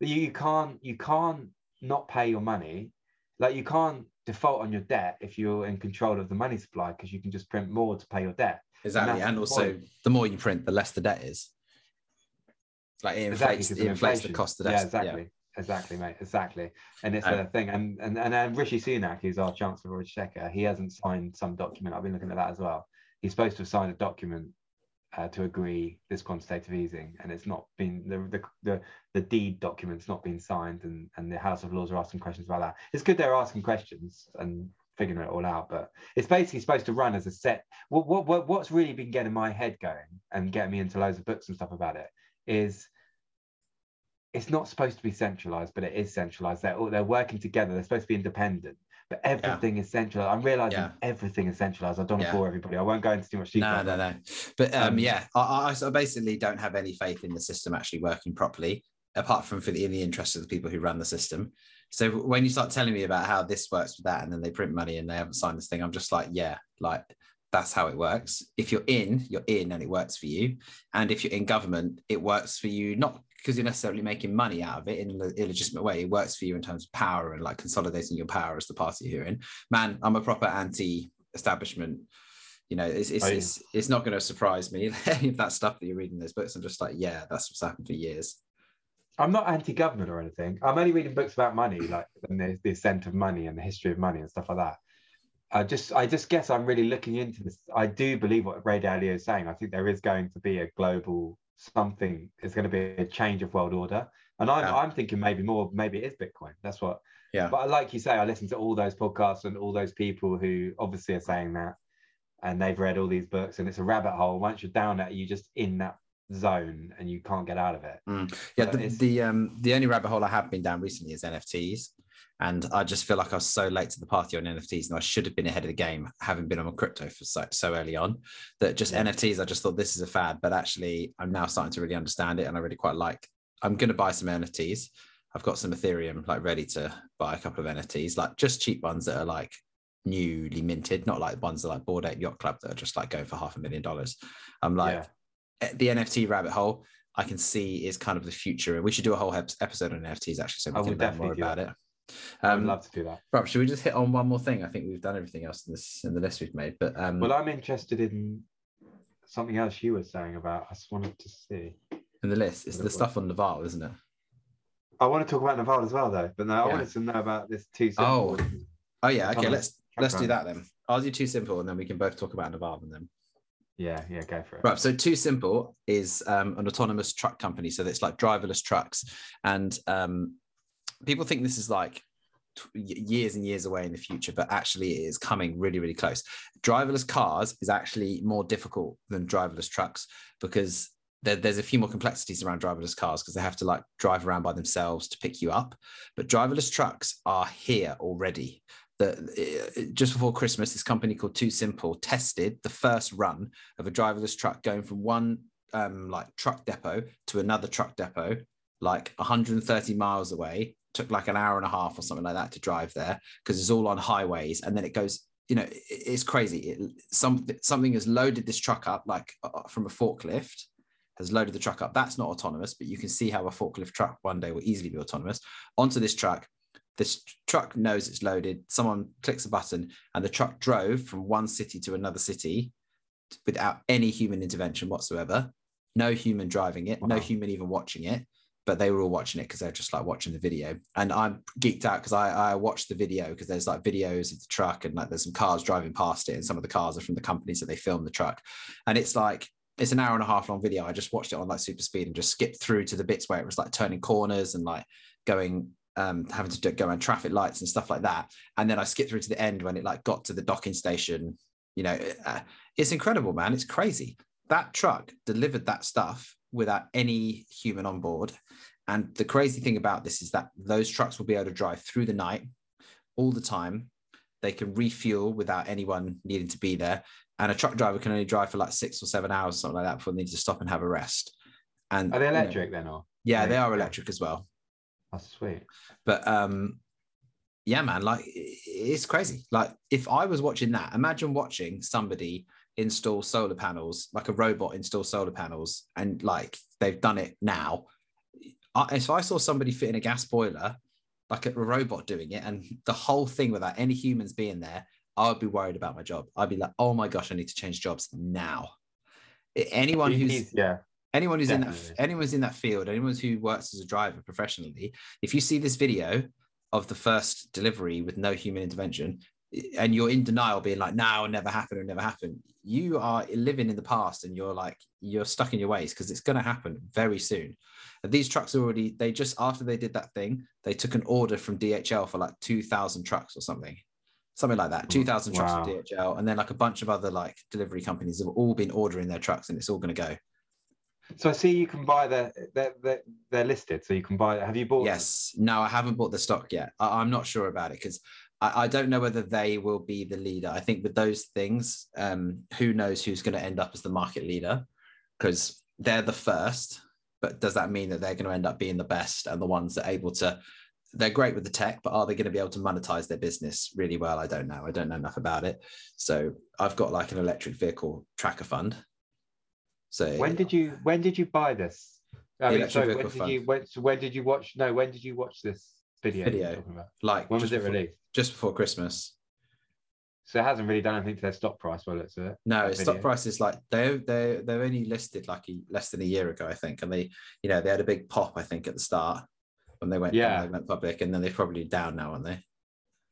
[0.00, 1.48] you, you can't you can't
[1.82, 2.90] not pay your money
[3.38, 6.92] like you can't default on your debt if you're in control of the money supply
[6.92, 8.60] because you can just print more to pay your debt.
[8.84, 9.88] Exactly, and, the also point.
[10.04, 11.50] the more you print, the less the debt is.
[13.02, 14.72] Like it Exactly, it inflates the cost of debt.
[14.74, 15.30] Yeah, exactly.
[15.56, 16.16] Exactly, mate.
[16.20, 16.70] Exactly.
[17.04, 17.68] And it's Um, the thing.
[17.68, 21.36] And and and uh, Rishi Sunak, who's our Chancellor of the Exchequer, he hasn't signed
[21.36, 21.94] some document.
[21.94, 22.86] I've been looking at that as well.
[23.20, 24.48] He's supposed to have signed a document
[25.16, 28.80] uh, to agree this quantitative easing, and it's not been the the the,
[29.14, 32.46] the deed document's not been signed, and and the House of Lords are asking questions
[32.46, 32.76] about that.
[32.92, 36.92] It's good they're asking questions and figuring it all out, but it's basically supposed to
[36.92, 37.64] run as a set.
[37.88, 41.18] What what, what what's really been getting my head going and getting me into loads
[41.18, 42.08] of books and stuff about it
[42.46, 42.88] is
[44.32, 46.62] it's not supposed to be centralized, but it is centralized.
[46.62, 47.72] They're all, they're working together.
[47.72, 48.76] They're supposed to be independent,
[49.10, 50.32] but everything is centralized.
[50.32, 50.92] I'm realizing Yeah.
[51.02, 52.00] everything is centralized.
[52.00, 52.32] I don't Yeah.
[52.32, 52.76] bore everybody.
[52.76, 53.84] I won't go into too much detail.
[53.84, 54.14] No, no, no.
[54.56, 57.74] But um, Um, yeah, I, I, I basically don't have any faith in the system
[57.74, 58.82] actually working properly,
[59.14, 61.52] apart from for the in the interest of the people who run the system.
[61.90, 64.50] So when you start telling me about how this works with that, and then they
[64.50, 67.04] print money and they haven't signed this thing, I'm just like, yeah, like
[67.52, 68.42] that's how it works.
[68.56, 70.56] If you're in, you're in, and it works for you.
[70.92, 74.62] And if you're in government, it works for you not because you're necessarily making money
[74.62, 76.00] out of it in an illegitimate way.
[76.00, 78.72] It works for you in terms of power and like consolidating your power as the
[78.72, 79.40] party you're in.
[79.70, 82.00] Man, I'm a proper anti-establishment
[82.70, 83.34] you know, it's it's, yeah.
[83.34, 86.32] it's, it's not going to surprise me any of that stuff that you're reading those
[86.32, 86.56] books.
[86.56, 88.36] I'm just like, yeah, that's what's happened for years.
[89.18, 90.58] I'm not anti-government or anything.
[90.62, 93.62] I'm only reading books about money, like and the, the ascent of money and the
[93.62, 94.76] history of money and stuff like that.
[95.52, 97.58] I just, I just guess I'm really looking into this.
[97.76, 99.46] I do believe what Ray Dalio is saying.
[99.46, 102.30] I think there is going to be a global something.
[102.42, 104.06] is going to be a change of world order,
[104.38, 104.76] and I'm, Yeah.
[104.76, 105.70] I'm thinking maybe more.
[105.72, 106.52] Maybe it is Bitcoin.
[106.62, 107.00] That's what.
[107.32, 107.48] Yeah.
[107.48, 110.72] But like you say, I listen to all those podcasts and all those people who
[110.78, 111.74] obviously are saying that,
[112.42, 114.38] and they've read all these books, and it's a rabbit hole.
[114.38, 115.96] Once you're down it, you're just in that
[116.32, 118.00] zone and you can't get out of it.
[118.56, 121.22] Yeah, But the, the um the only rabbit hole I have been down recently is
[121.22, 121.88] NFTs,
[122.40, 124.96] and I just feel like I was so late to the party on NFTs, and
[124.96, 127.44] I should have been ahead of the game, having been on a crypto for so
[127.52, 128.18] so early on.
[128.60, 129.04] That just Yeah.
[129.04, 131.94] NFTs, I just thought this is a fad, but actually I'm now starting to really
[131.94, 133.26] understand it, and I really quite like.
[133.62, 134.88] I'm going to buy some NFTs.
[135.34, 138.82] I've got some Ethereum like ready to buy a couple of NFTs, like just cheap
[138.82, 139.52] ones that are like
[140.04, 142.96] newly minted, not like ones that are like Bored Ape Yacht Club that are just
[142.96, 144.16] like going for half a million dollars.
[144.62, 145.04] I'm like
[145.62, 145.68] Yeah.
[145.68, 146.84] eh, the NFT rabbit hole.
[147.16, 149.92] I can see is kind of the future, and we should do a whole episode
[149.92, 151.68] on NFTs actually, so we I can learn more about it.
[151.68, 151.74] I
[152.42, 153.20] Um, love to do that.
[153.32, 154.62] Rob, should we just hit on one more thing?
[154.64, 157.20] I think we've done everything else in this in the list we've made, but um,
[157.20, 158.42] Well, I'm interested in
[159.26, 160.66] something else you were saying about.
[160.70, 161.74] I just wanted to see.
[162.22, 163.90] in the list, it's the stuff on Naval, isn't it?
[165.00, 166.30] I want to talk about Naval as well, though.
[166.36, 166.72] But no, I Yeah.
[166.72, 167.92] wanted to know about this too.
[167.98, 168.36] Oh.
[169.02, 169.48] Oh yeah, okay.
[169.48, 170.64] Let's let's do that then.
[170.88, 173.08] I'll do TuSimple, and then we can both talk about Naval and then.
[173.76, 174.64] yeah, yeah, go for it.
[174.64, 174.78] Right.
[174.78, 177.70] So TuSimple is um, an autonomous truck company.
[177.70, 179.04] So it's like driverless trucks.
[179.42, 180.36] And um,
[181.06, 182.02] people think this is like
[182.74, 186.22] years and years away in the future, but actually it is coming really, really close.
[186.62, 190.06] Driverless cars is actually more difficult than driverless trucks
[190.40, 190.90] because
[191.22, 194.26] there, there's a few more complexities around driverless cars because they have to like drive
[194.26, 195.74] around by themselves to pick you up.
[196.16, 198.62] But driverless trucks are here already.
[199.00, 204.38] That just before Christmas, this company called TuSimple tested the first run of a driverless
[204.38, 205.38] truck going from one
[205.72, 208.36] um, like truck depot to another truck depot,
[208.80, 210.76] like 130 miles away.
[210.94, 213.60] Took like an hour and a half or something like that to drive there because
[213.60, 215.20] it's all on highways, and then it goes.
[215.48, 216.58] You know, it- it's crazy.
[216.70, 220.62] It, some something has loaded this truck up like uh, from a forklift,
[221.18, 221.92] has loaded the truck up.
[221.92, 224.88] That's not autonomous, but you can see how a forklift truck one day will easily
[224.88, 225.40] be autonomous.
[225.76, 226.46] Onto this truck,
[226.96, 228.62] this truck knows it's loaded.
[228.68, 232.72] Someone clicks a button, and the truck drove from one city to another city
[233.46, 235.50] without any human intervention whatsoever.
[235.94, 238.24] No human driving it, no human even watching it,
[238.66, 240.76] but they were all watching it because they're just like watching the video.
[240.96, 244.40] And I'm geeked out because I, I watched the video because there's like videos of
[244.40, 246.96] the truck and like there's some cars driving past it, and some of the cars
[246.96, 248.40] are from the companies that they filmed the truck.
[248.86, 249.48] And it's like
[249.78, 250.84] it's an hour and a half long video.
[250.84, 253.28] I just watched it on like super speed and just skipped through to the bits
[253.28, 254.84] where it was like turning corners and like
[255.26, 258.78] going um having to do, go around traffic lights and stuff like that and then
[258.78, 261.38] i skipped through to the end when it like got to the docking station
[261.76, 261.96] you know
[262.26, 262.40] uh,
[262.76, 264.16] it's incredible man it's crazy
[264.48, 268.32] that truck delivered that stuff without any human on board.
[268.88, 271.80] And the crazy thing about this is that those trucks will be able to drive
[271.82, 272.44] through the night
[273.16, 273.90] all the time.
[274.42, 277.02] They can refuel without anyone needing to be there.
[277.38, 279.76] And a truck driver can only drive for like six or seven hours or something
[279.76, 281.36] like that before they need to stop and have a rest.
[281.90, 283.04] And Are they you know, electric then, or?
[283.24, 284.46] yeah they are electric as well.
[285.12, 285.62] That's sweet.
[286.04, 286.78] but um
[287.66, 289.44] yeah man like it's crazy.
[289.50, 294.74] Like if i was watching that imagine watching somebody install solar panels like a robot
[294.74, 297.84] install solar panels and like they've done it now
[298.74, 300.76] I, if i saw somebody fitting a gas boiler
[301.30, 305.28] like a robot doing it, and the whole thing without any humans being there, I
[305.28, 306.26] would be worried about my job.
[306.36, 308.70] I'd be like, oh my gosh, I need to change jobs now.
[309.56, 310.78] Anyone who's yeah,
[311.12, 312.04] anyone who's in that Definitely.
[312.04, 315.76] anyone's in that field, anyone who works as a driver professionally, if you see this
[315.76, 316.24] video
[316.72, 319.20] of the first delivery with no human intervention,
[319.78, 323.26] and you're in denial, being like, "No, it'll never happen, it'll never happen," you are
[323.34, 326.36] living in the past, and you're like, you're stuck in your ways because it's going
[326.36, 327.56] to happen very soon.
[328.02, 331.02] And these trucks are already, they just after they did that thing, they took an
[331.04, 333.76] order from DHL for like two thousand trucks or something.
[334.36, 336.90] Something like that, oh, two thousand trucks from DHL, and then like a bunch of
[336.90, 340.02] other like delivery companies have all been ordering their trucks, and it's all going to
[340.02, 340.16] go.
[341.16, 344.38] So I see you can buy the they're, they're, they're listed, so you can buy.
[344.38, 344.86] Have you bought?
[344.86, 345.34] Yes.
[345.36, 346.72] No, I haven't bought the stock yet.
[346.80, 348.00] I, I'm not sure about it because
[348.44, 350.48] I, I don't know whether they will be the leader.
[350.48, 353.88] I think with those things, um, who knows who's going to end up as the
[353.88, 354.66] market leader
[355.18, 356.80] because they're the first.
[357.22, 359.46] But does that mean that they're going to end up being the best and the
[359.46, 360.38] ones that are able to?
[360.92, 363.18] They're great with the tech, but are they going to be able to monetize their
[363.18, 364.18] business really well?
[364.18, 364.62] I don't know.
[364.66, 365.64] I don't know enough about it.
[365.96, 368.76] So I've got like an electric vehicle tracker fund.
[369.90, 371.98] So When did you when did you buy this?
[372.40, 373.30] I mean, when did fund.
[373.32, 374.52] you when, so when did you watch?
[374.56, 376.24] No, when did you watch this video?
[376.26, 376.62] Video.
[377.02, 377.94] like When was it before- released?
[378.14, 379.16] Just before Christmas.
[380.26, 382.36] So it hasn't really done anything to their stock price, well, it's it.
[382.46, 386.00] No, its stock price is like they they they're only listed like a, less than
[386.00, 387.10] a year ago, I think, and they
[387.42, 389.22] you know they had a big pop, I think, at the start
[389.80, 390.42] when they went Yeah.
[390.42, 392.40] they went public, and then they're probably down now, aren't they?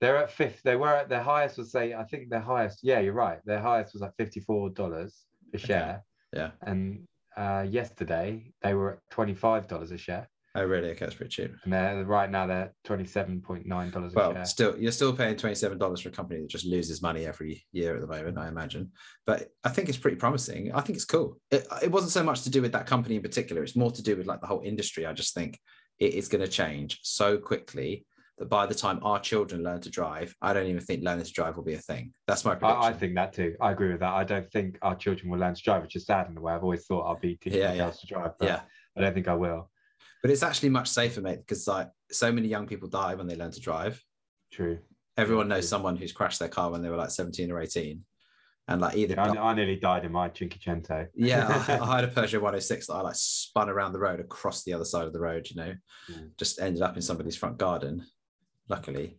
[0.00, 0.62] They're at fifth.
[0.64, 2.78] They were at their highest was say I think their highest.
[2.82, 3.40] Yeah, you're right.
[3.44, 6.52] Their highest was like fifty four dollars a share, Yeah.
[6.62, 10.90] and uh, yesterday they were at twenty five dollars a share, Oh, really?
[10.90, 11.52] Okay, that's pretty cheap.
[11.64, 14.44] and they're right now they're twenty seven point nine dollars a Well, share.
[14.44, 17.64] still, you're still paying twenty seven dollars for a company that just loses money every
[17.72, 18.90] year at the moment, I imagine.
[19.26, 20.70] But I think it's pretty promising.
[20.74, 21.38] I think it's cool.
[21.50, 24.02] It, it wasn't so much to do with that company in particular; it's more to
[24.02, 25.06] do with like the whole industry.
[25.06, 25.58] I just think
[25.98, 28.04] it is going to change so quickly
[28.38, 31.32] that by the time our children learn to drive, I don't even think learning to
[31.32, 32.12] drive will be a thing.
[32.26, 32.82] That's my prediction.
[32.82, 33.54] I, I think that too.
[33.60, 34.12] I agree with that.
[34.12, 36.52] I don't think our children will learn to drive, which is sad in a way.
[36.52, 37.84] I've always thought I'll be teaching Yeah, yeah.
[37.84, 38.60] girls to drive, but yeah.
[38.96, 39.70] I don't think I will.
[40.22, 43.34] But it's actually much safer, mate, because like so many young people die when they
[43.36, 44.00] learn to drive.
[44.52, 44.78] True.
[45.16, 45.68] Everyone knows true.
[45.68, 48.00] someone who's crashed their car when they were like 17 or 18.
[48.68, 51.08] And like either Yeah, I, I nearly died in my Cinquecento.
[51.14, 54.62] yeah, I, I had a Peugeot 106 that I like spun around the road across
[54.62, 55.74] the other side of the road, you know,
[56.10, 56.30] Mm.
[56.38, 58.04] just ended up in somebody's front garden,
[58.68, 59.18] luckily.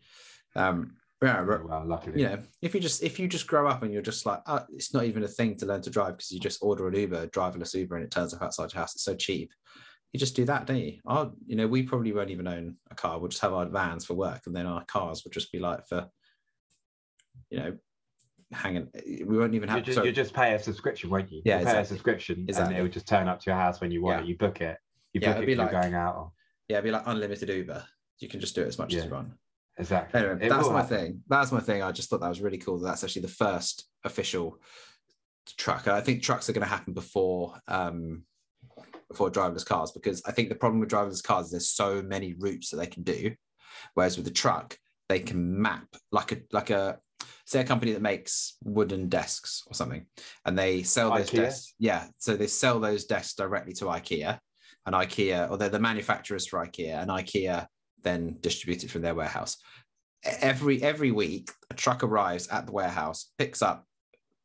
[0.55, 2.21] Um, yeah, well, luckily.
[2.21, 4.63] you know, if you just if you just grow up and you're just like, oh,
[4.73, 7.27] it's not even a thing to learn to drive because you just order an Uber,
[7.27, 8.95] driverless Uber, and it turns up outside your house.
[8.95, 9.51] It's so cheap.
[10.13, 10.99] You just do that, don't you?
[11.07, 13.19] Our, you know, we probably won't even own a car.
[13.19, 15.87] We'll just have our vans for work, and then our cars will just be like
[15.87, 16.07] for,
[17.49, 17.77] you know,
[18.51, 18.89] hanging.
[19.25, 19.87] We won't even have.
[19.87, 21.41] you just pay a subscription, won't you?
[21.43, 22.75] Yeah, you pay a subscription, Exactly.
[22.75, 24.23] and it will just turn up to your house when you want Yeah.
[24.23, 24.27] it.
[24.29, 24.77] You book it.
[25.13, 26.15] You Yeah, book it'd it be like- going out.
[26.15, 26.31] Or,
[26.69, 27.83] yeah, it'd be like unlimited Uber.
[28.19, 29.33] You can just do it as much as you want.
[29.79, 30.19] exactly.
[30.19, 30.97] Anyway, It that's my happen.
[30.97, 31.23] thing.
[31.27, 31.81] That's my thing.
[31.81, 32.77] I just thought that was really cool.
[32.77, 34.61] That that's actually the first official
[35.57, 35.87] truck.
[35.87, 38.23] I think trucks are going to happen before um,
[39.13, 42.33] before driverless cars because I think the problem with driverless cars is there's so many
[42.33, 43.31] routes that they can do,
[43.93, 44.77] whereas with the truck
[45.09, 46.99] they can map like a like a
[47.45, 50.05] say a company that makes wooden desks or something,
[50.45, 51.37] and they sell those IKEA?
[51.37, 51.73] desks.
[51.79, 54.39] Yeah, so they sell those desks directly to IKEA,
[54.85, 57.67] and IKEA or they're the manufacturers for IKEA, and IKEA
[58.01, 59.57] then distribute it from their warehouse.
[60.23, 63.85] Every every week, a truck arrives at the warehouse, picks up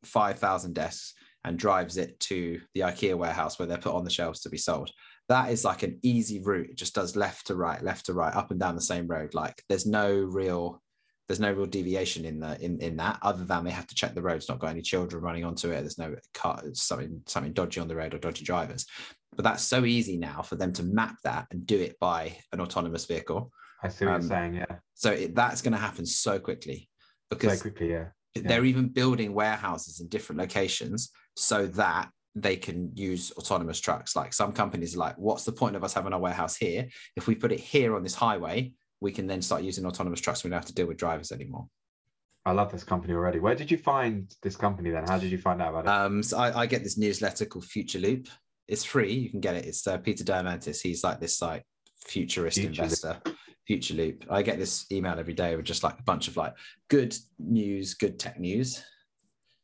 [0.03, 4.09] five thousand desks, and drives it to the IKEA warehouse where they're put on the
[4.09, 4.91] shelves to be sold.
[5.29, 6.71] That is like an easy route.
[6.71, 9.33] It just does left to right, left to right, up and down the same road.
[9.33, 10.81] Like there's no real
[11.27, 14.15] there's no real deviation in the in, in that other than they have to check
[14.15, 15.81] the road's not got any children running onto it.
[15.81, 18.87] There's no car something something dodgy on the road or dodgy drivers.
[19.35, 22.59] But that's so easy now for them to map that and do it by an
[22.59, 23.51] autonomous vehicle.
[23.83, 24.55] I see what um, you're saying.
[24.55, 24.75] Yeah.
[24.95, 26.89] So it, that's going to happen so quickly
[27.31, 28.05] So because quickly, yeah.
[28.35, 34.15] they're even building warehouses in different locations so that they can use autonomous trucks.
[34.15, 36.87] Like some companies are like, what's the point of us having our warehouse here?
[37.15, 40.43] If we put it here on this highway, we can then start using autonomous trucks.
[40.43, 41.67] We don't have to deal with drivers anymore.
[42.45, 43.39] I love this company already.
[43.39, 45.05] Where did you find this company then?
[45.07, 45.89] How did you find out about it?
[45.89, 48.27] Um, so I, I get this newsletter called Future Loop.
[48.67, 49.13] It's free.
[49.13, 49.65] You can get it.
[49.65, 50.81] It's uh, Peter Diamandis.
[50.81, 51.63] He's like this like
[52.05, 52.79] futurist Future Loop.
[52.81, 53.21] investor.
[53.67, 54.25] Future Loop.
[54.29, 56.53] I get this email every day with just like a bunch of like
[56.87, 58.83] good news, good tech news.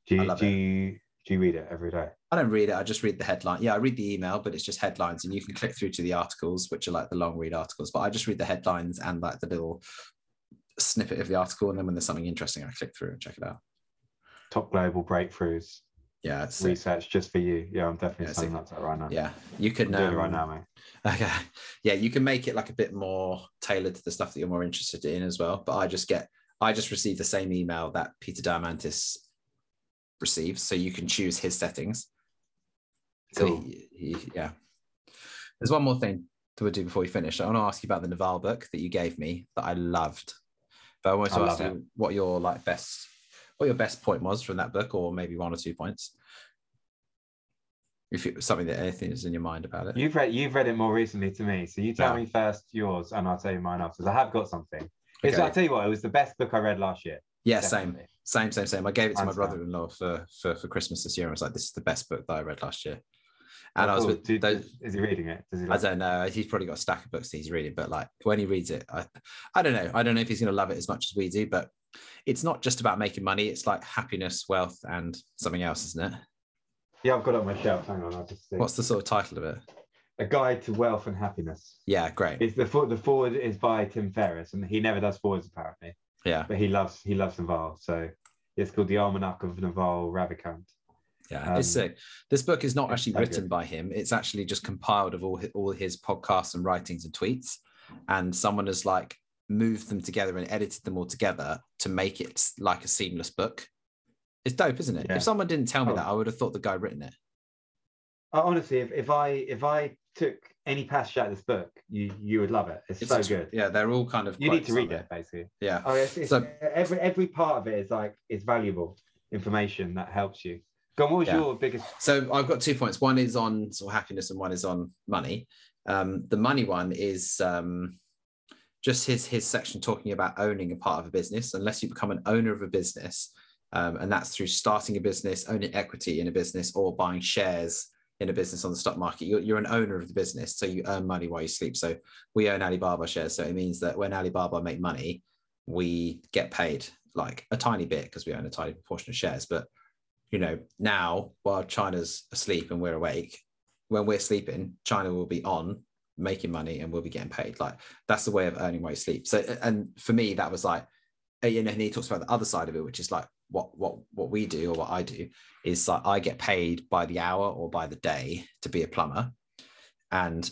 [0.07, 0.51] do I love do it.
[0.51, 2.09] you do you read it every day?
[2.31, 2.75] I don't read it.
[2.75, 3.61] I just read the headline.
[3.63, 6.01] Yeah, I read the email, but it's just headlines, and you can click through to
[6.03, 7.91] the articles, which are like the long read articles.
[7.91, 9.81] But I just read the headlines and like the little
[10.79, 13.37] snippet of the article, and then when there's something interesting, I click through and check
[13.37, 13.57] it out.
[14.51, 15.79] Top global breakthroughs
[16.23, 17.67] Yeah, it's research just for you.
[17.71, 19.09] Yeah, I'm definitely Yeah, signing up to that right now.
[19.09, 19.31] yeah.
[19.57, 20.63] You can doing it right um, now, mate.
[21.13, 21.31] Okay.
[21.83, 24.47] Yeah, you can make it like a bit more tailored to the stuff that you're
[24.49, 25.63] more interested in as well.
[25.65, 26.29] But I just get
[26.61, 29.17] I just receive the same email that Peter Diamandis
[30.21, 32.07] receives, so you can choose his settings.
[33.33, 33.61] So Cool.
[33.61, 34.51] he, he, yeah.
[35.59, 36.25] There's one more thing
[36.57, 37.41] to do before we finish.
[37.41, 39.73] I want to ask you about the Naval book that you gave me that I
[39.73, 40.33] loved.
[41.03, 43.07] But I wanted to I ask you what your like best
[43.57, 46.15] what your best point was from that book, or maybe one or two points.
[48.11, 49.97] If it was something that anything is in your mind about it.
[49.97, 52.21] You've read you've read it more recently to me, so you tell Yeah.
[52.21, 54.07] me first yours, and I'll tell you mine afterwards.
[54.07, 54.89] I have got something.
[55.23, 55.41] It's, Okay.
[55.43, 57.19] I'll tell you what, it was the best book I read last year.
[57.43, 58.01] yeah, definitely.
[58.01, 58.65] Same, same, same.
[58.65, 58.85] Same.
[58.85, 61.27] I gave it to my brother-in-law for, for for Christmas this year.
[61.27, 62.99] I was like, "This is the best book that I read last year."
[63.77, 64.77] And Oh, I was with Do- those.
[64.81, 65.43] is he reading it?
[65.51, 66.27] Does he I don't know.
[66.27, 68.71] He's probably got a stack of books that he's reading, but like when he reads
[68.71, 69.05] it, I,
[69.53, 69.91] I don't know.
[69.93, 71.45] I don't know if he's going to love it as much as we do.
[71.47, 71.69] But
[72.25, 73.47] it's not just about making money.
[73.47, 76.19] It's like happiness, wealth, and something else, isn't it?
[77.03, 77.85] Yeah, I've got it on my shelf.
[77.87, 78.55] Hang on, I'll just see.
[78.55, 79.57] What's the sort of title of it?
[80.17, 81.77] A Guide to Wealth and Happiness.
[81.85, 82.37] Yeah, great.
[82.41, 85.93] It's the the foreword is by Tim Ferriss, and he never does forewords apparently,
[86.25, 87.77] Yeah, but he loves he loves Naval.
[87.79, 88.09] So
[88.57, 90.63] it's called the Almanac of Naval Ravikant.
[91.29, 91.97] yeah, it's Um, sick.
[92.29, 93.49] This book is not actually written good.
[93.49, 93.91] by him.
[93.93, 97.57] It's actually just compiled of all his, all his podcasts and writings and tweets,
[98.09, 99.15] and someone has like
[99.49, 103.67] moved them together and edited them all together to make it like a seamless book.
[104.45, 105.05] It's dope, isn't it?
[105.09, 105.17] Yeah.
[105.17, 105.95] If someone didn't tell me Oh.
[105.95, 107.13] that, I would have thought the guy written it.
[108.33, 112.11] Uh, honestly, if, if I if I took any passage out of this book, you
[112.21, 112.81] you would love it.
[112.89, 113.49] It's, It's so good.
[113.53, 114.37] Yeah, they're all kind of.
[114.39, 115.45] You need to read it basically.
[115.61, 115.81] Yeah.
[115.85, 118.97] Oh, it's, it's, So- every every part of it is like it's valuable
[119.31, 120.59] information that helps you.
[120.97, 121.37] Go on, what was Yeah.
[121.37, 121.85] your biggest?
[121.99, 123.01] So I've got two points.
[123.01, 125.47] One is on sort of happiness, and one is on money.
[125.87, 127.99] Um, the money one is um,
[128.83, 131.53] just his his section talking about owning a part of a business.
[131.53, 133.31] Unless you become an owner of a business,
[133.73, 137.87] um, and that's through starting a business, owning equity in a business, or buying shares
[138.19, 139.25] in a business on the stock market.
[139.25, 141.75] You're, you're an owner of the business, so you earn money while you sleep.
[141.75, 141.95] So
[142.33, 145.23] we own Alibaba shares, so it means that when Alibaba make money,
[145.67, 149.45] we get paid like a tiny bit because we own a tiny proportion of shares,
[149.45, 149.67] but
[150.31, 153.37] you know, now while China's asleep and we're awake,
[153.87, 155.81] when we're sleeping, China will be on
[156.17, 157.59] making money and we'll be getting paid.
[157.59, 157.75] Like
[158.07, 159.27] that's the way of earning while you sleep.
[159.27, 160.85] So, and for me, that was like,
[161.43, 163.77] you know, and he talks about the other side of it, which is like what
[163.77, 165.29] what what we do or what I do
[165.63, 168.87] is like I get paid by the hour or by the day to be a
[168.87, 169.31] plumber,
[170.11, 170.49] and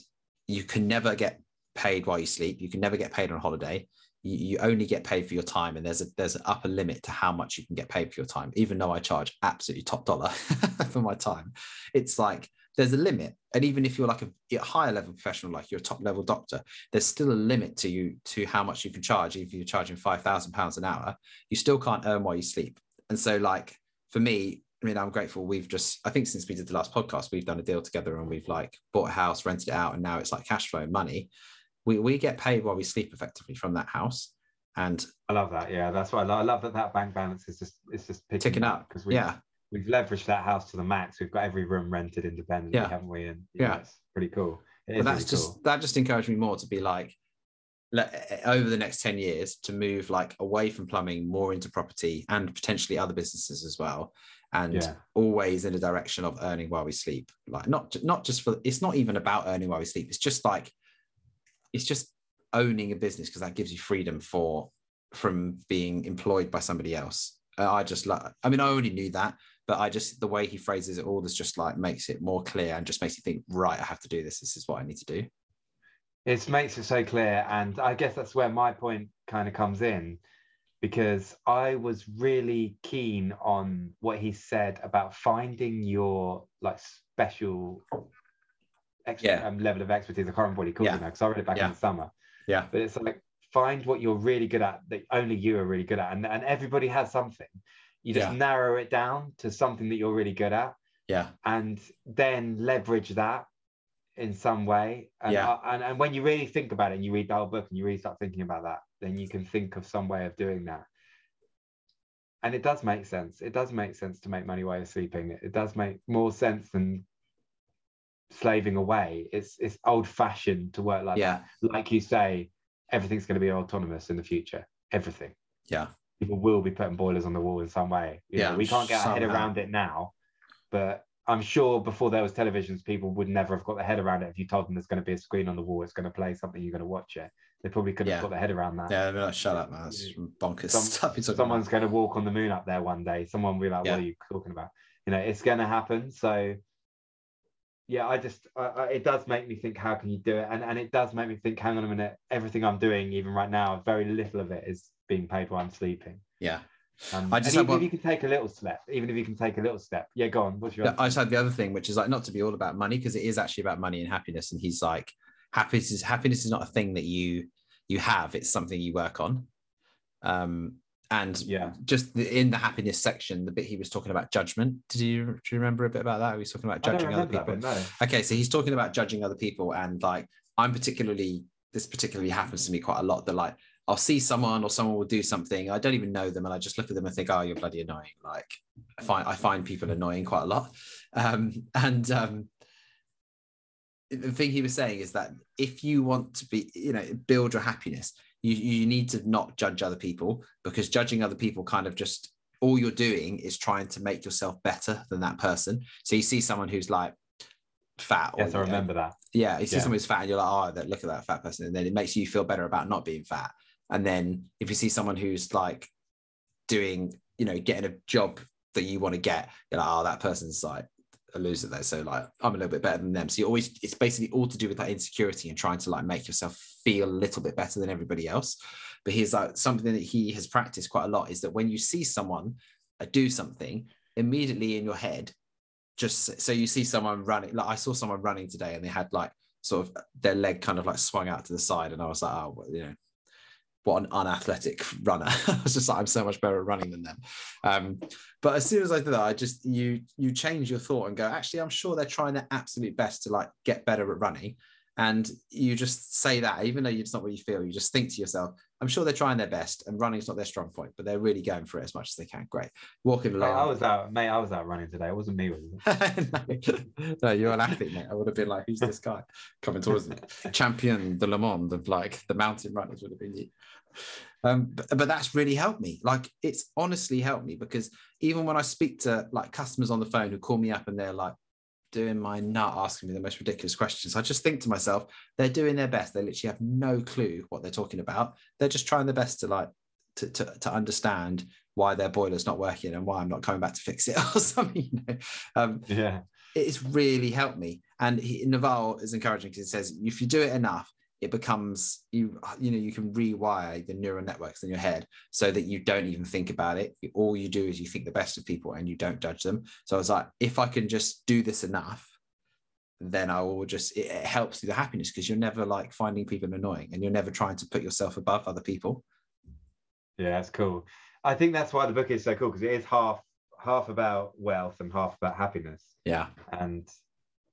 [0.47, 1.41] you can never get
[1.75, 2.61] paid while you sleep.
[2.61, 3.87] You can never get paid on holiday.
[4.21, 5.77] You, you only get paid for your time.
[5.77, 8.21] And there's a there's an upper limit to how much you can get paid for
[8.21, 10.29] your time even though i charge absolutely top dollar
[10.89, 11.53] for my time.
[11.93, 13.35] It's like there's a limit.
[13.53, 16.23] And even if you're like a, a higher level professional like you're a top level
[16.23, 19.35] doctor there's still a limit to you to how much you can charge.
[19.35, 21.15] If you're charging 5000 pounds an hour
[21.49, 22.79] you still can't earn while you sleep
[23.09, 23.75] and so like
[24.11, 25.45] for me I mean, I'm grateful.
[25.45, 28.19] We've just, I think since we did the last podcast, we've done a deal together
[28.19, 30.85] and we've like bought a house, rented it out, and now it's like cash flow
[30.87, 31.29] money
[31.85, 34.33] we, we get paid while we sleep effectively from that house
[34.75, 35.71] and I love that.
[35.71, 38.27] Yeah, that's why I love, I love that that bank balance is just it's just
[38.27, 39.35] picking ticking up because we yeah
[39.71, 41.19] we've leveraged that house to the max.
[41.19, 42.89] We've got every room rented independently, Yeah.
[42.89, 43.27] haven't we?
[43.27, 43.77] And Yeah.
[43.77, 44.61] it's pretty cool.
[44.87, 45.61] It but that's really just cool.
[45.63, 47.13] that just encouraged me more to be like
[48.45, 52.53] over the next 10 years to move like away from plumbing more into property and
[52.53, 54.13] potentially other businesses as well
[54.53, 54.93] and Yeah.
[55.15, 57.31] always in a direction of earning while we sleep.
[57.47, 60.07] Like not not just for it's not even about earning while we sleep.
[60.07, 60.71] It's just like
[61.71, 62.07] it's just
[62.51, 64.69] owning a business because that gives you freedom for
[65.13, 67.39] from being employed by somebody else.
[67.59, 69.35] Uh, i just like i mean i already knew that
[69.67, 72.41] but i just the way he phrases it all is just like makes it more
[72.41, 74.39] clear and just makes you think right i have to do this.
[74.39, 75.23] This is what i need to do
[76.25, 79.81] it makes it so clear and i guess that's where my point kind of comes
[79.81, 80.17] in
[80.81, 87.81] because i was really keen on what he said about finding your like special
[89.05, 89.45] ex- Yeah.
[89.47, 90.23] um, level of expertise.
[90.25, 90.95] I can't remember what he called Yeah.
[90.95, 91.65] it now because i read it back Yeah.
[91.65, 92.11] in the summer.
[92.47, 92.65] Yeah.
[92.71, 95.99] But it's like find what you're really good at that only you are really good
[95.99, 97.47] at and, and everybody has something.
[98.01, 100.73] You just narrow it down to something that you're really good at.
[101.07, 101.27] Yeah.
[101.45, 103.45] And then leverage that
[104.17, 105.09] in some way.
[105.21, 105.57] And, Yeah.
[105.65, 107.77] and and when you really think about it and you read the whole book and
[107.77, 110.65] you really start thinking about that, then you can think of some way of doing
[110.65, 110.85] that.
[112.43, 113.41] And it does make sense.
[113.41, 115.37] It does make sense to make money while you're sleeping.
[115.41, 117.05] It does make more sense than
[118.31, 119.27] slaving away.
[119.31, 121.71] It's it's old fashioned to work like yeah that.
[121.71, 122.49] Like you say,
[122.91, 124.67] everything's going to be autonomous in the future.
[124.91, 125.33] Everything.
[125.69, 125.87] yeah
[126.19, 128.21] People will be putting boilers on the wall in some way.
[128.29, 130.13] You know, Yeah, we can't get our head around it now,
[130.71, 134.23] but I'm sure before there was televisions, people would never have got their head around
[134.23, 134.29] it.
[134.29, 136.03] If you told them there's going to be a screen on the wall, it's going
[136.03, 137.29] to play something, you're going to watch it.
[137.63, 138.15] They probably couldn't Yeah.
[138.15, 138.91] have got their head around that.
[138.91, 140.09] yeah like shut up man that's
[140.41, 141.71] bonkers Some- stuff Someone's about.
[141.71, 143.25] going to walk on the moon up there one day.
[143.25, 143.91] Someone will be like, Yeah.
[143.91, 144.67] "What are you talking about?"
[145.05, 146.11] You know, it's going to happen.
[146.11, 146.55] So
[147.87, 150.47] yeah, I just I, I, it does make me think, how can you do it?
[150.51, 153.31] And and it does make me think, hang on a minute, everything I'm doing, even
[153.33, 156.19] right now, very little of it is being paid while I'm sleeping.
[156.39, 156.59] Yeah.
[157.11, 159.25] Um, I just even one- if you can take a little step, even if you
[159.25, 160.59] can take a little step, yeah, go on.
[160.59, 160.85] What's your?
[160.87, 162.77] Yeah, I just had the other thing, which is like not to be all about
[162.77, 164.51] money because it is actually about money and happiness.
[164.51, 165.11] And he's like,
[165.53, 167.47] happiness is happiness is not a thing that you
[167.89, 169.47] you have; it's something you work on.
[170.21, 170.75] Um,
[171.11, 171.73] and Yeah.
[171.83, 174.77] just the, in the happiness section, the bit he was talking about judgment.
[174.89, 176.33] Did you do you remember a bit about that?
[176.33, 177.55] He was talking about judging other people.
[177.57, 177.77] no.
[178.01, 180.27] Okay, so he's talking about judging other people, and like
[180.57, 183.25] I'm particularly this particularly happens to me quite a lot.
[183.25, 183.55] That like
[183.87, 186.57] I'll see someone or someone will do something, I don't even know them, and I
[186.57, 188.49] just look at them and think, "Oh, you're bloody annoying." Like
[188.97, 190.73] I find I find people annoying quite a lot,
[191.13, 192.49] um, and um,
[194.09, 197.53] the thing he was saying is that if you want to be, you know, build
[197.53, 201.87] your happiness, you you need to not judge other people because judging other people kind
[201.87, 202.31] of just
[202.61, 205.81] all you're doing is trying to make yourself better than that person.
[206.05, 207.13] So you see someone who's like
[207.97, 209.13] fat, or Yes, I you know, remember that.
[209.33, 209.81] yeah, you see Yeah.
[209.81, 211.85] someone who's fat and you're like, oh, that look at that fat person, and then
[211.85, 213.51] it makes you feel better about not being fat.
[213.93, 215.87] And then if you see someone who's like
[216.67, 218.39] doing, you know, getting a job
[218.73, 220.85] that you want to get, you're like, oh, that person's like
[221.35, 221.83] a loser there.
[221.83, 223.29] So like, I'm a little bit better than them.
[223.29, 226.03] So you always, it's basically all to do with that insecurity and trying to like
[226.03, 228.57] make yourself feel a little bit better than everybody else.
[229.05, 231.77] But he's like something that he has practiced quite a lot is that when you
[231.77, 232.55] see someone
[232.99, 233.87] uh, do something,
[234.17, 235.31] immediately in your head,
[235.97, 239.07] just so you see someone running like i saw someone running today and they had
[239.11, 239.31] like
[239.61, 242.21] sort of their leg kind of like swung out to the side and i was
[242.21, 242.93] like oh you know
[243.83, 245.25] what an unathletic runner.
[245.47, 247.17] I was just like i'm so much better at running than them.
[247.63, 247.99] Um
[248.41, 251.17] but as soon as i did that i just you you change your thought and
[251.17, 254.55] go actually i'm sure they're trying their absolute best to like get better at running
[254.97, 258.09] and you just say that even though it's not what you feel you just think
[258.09, 261.05] to yourself i'm sure they're trying their best and running's not their strong point but
[261.05, 262.69] they're really going for it as much as they can great
[263.03, 264.27] walking Mate, along I was out, mate.
[264.27, 265.07] I was out running today.
[265.07, 266.77] It wasn't me, was it?
[266.99, 268.07] no, no, you're an athlete, mate.
[268.09, 269.21] I would have been like, who's this guy
[269.61, 270.17] coming towards me?
[270.51, 273.47] Champion de Le Monde of like the mountain runners would have been you.
[274.43, 276.01] Um, but, but that's really helped me.
[276.03, 277.89] Like, it's honestly helped me because
[278.19, 280.99] even when I speak to like customers on the phone who call me up and
[280.99, 281.33] they're like
[281.93, 285.05] doing my nut, asking me the most ridiculous questions, I just think to myself,
[285.37, 286.13] they're doing their best.
[286.13, 288.33] They literally have no clue what they're talking about.
[288.59, 289.69] They're just trying their best to like
[290.17, 293.73] to, to, to understand why their boiler's not working and why I'm not coming back
[293.73, 294.89] to fix it or something.
[294.91, 295.17] You know?
[295.55, 296.19] um, Yeah.
[296.55, 297.81] it's really helped me.
[297.99, 300.91] And he, Naval is encouraging because he says if you do it enough,
[301.23, 305.51] it becomes you you know you can rewire the neural networks in your head so
[305.51, 306.95] that you don't even think about it.
[307.13, 309.63] All you do is you think the best of people and you don't judge them.
[309.85, 312.07] So I was like, if I can just do this enough,
[312.99, 316.25] then I will just it, it helps with the happiness because you're never like finding
[316.25, 319.03] people annoying and you're never trying to put yourself above other people.
[320.17, 320.85] Yeah, that's cool.
[321.23, 323.21] I think that's why the book is so cool because it is half
[323.63, 325.81] half about wealth and half about happiness.
[326.05, 326.27] Yeah.
[326.51, 326.87] And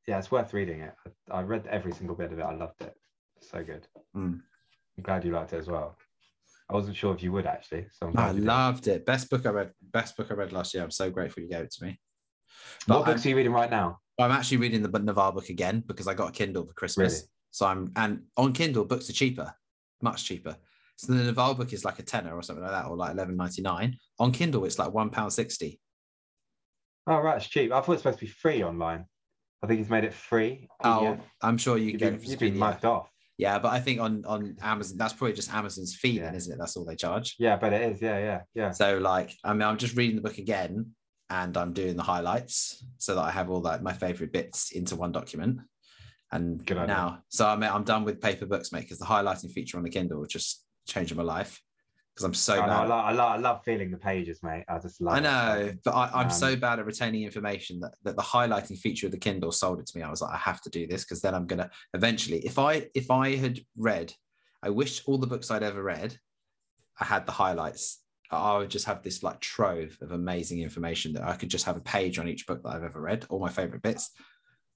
[0.06, 0.94] yeah, it's worth reading it.
[1.30, 2.42] I, I read every single bit of it.
[2.42, 2.94] I loved it.
[3.42, 3.86] So good.
[4.16, 4.40] Mm.
[4.96, 5.96] I'm glad you liked it as well.
[6.68, 7.86] I wasn't sure if you would actually.
[7.92, 8.44] So I'm I you did.
[8.44, 9.04] loved it.
[9.04, 9.72] Best book I read.
[9.82, 10.82] Best book I read last year.
[10.82, 11.98] I'm so grateful you gave it to me.
[12.86, 13.98] What But books are you reading right now?
[14.18, 17.12] I'm actually reading the Naval book again because I got a Kindle for Christmas.
[17.14, 17.22] Really?
[17.50, 19.52] So I'm and on Kindle books are cheaper,
[20.02, 20.56] much cheaper.
[20.96, 23.36] So the Naval book is like a tenner or something like that, or like eleven
[23.36, 23.96] ninety nine.
[24.18, 25.80] On Kindle, it's like one pound sixty.
[27.06, 27.72] Oh right, it's cheap.
[27.72, 29.06] I thought it's supposed to be free online.
[29.62, 30.68] I think he's made it free.
[30.84, 31.18] Oh.
[31.42, 33.10] I'm sure you you've can been, get it you've been mugged off.
[33.40, 36.38] Yeah, but I think on on Amazon, that's probably just Amazon's fee, then, Yeah.
[36.38, 36.58] isn't it?
[36.58, 37.36] That's all they charge.
[37.38, 38.02] Yeah, but it is.
[38.02, 38.70] Yeah, yeah, yeah.
[38.70, 40.90] So like, I mean, I'm just reading the book again,
[41.30, 44.94] and I'm doing the highlights so that I have all like my favorite bits into
[44.96, 45.60] one document.
[46.32, 49.84] And now, so I'm I'm done with paper books, mate, because the highlighting feature on
[49.84, 51.60] the Kindle just changing my life.
[52.14, 52.72] Because I'm so I, know, bad.
[52.72, 54.64] I, love, I, love, I love feeling the pages, mate.
[54.68, 55.14] I just love.
[55.14, 55.22] I it.
[55.22, 59.06] know, but I, I'm so Um, bad at retaining information that, that the highlighting feature
[59.06, 60.02] of the Kindle sold it to me.
[60.02, 62.38] I was like, I have to do this because then I'm gonna eventually.
[62.38, 64.12] If I if I had read,
[64.62, 66.18] I wish all the books I'd ever read,
[66.98, 68.02] I had the highlights.
[68.32, 71.76] I would just have this like trove of amazing information that I could just have
[71.76, 74.10] a page on each book that I've ever read, all my favorite bits.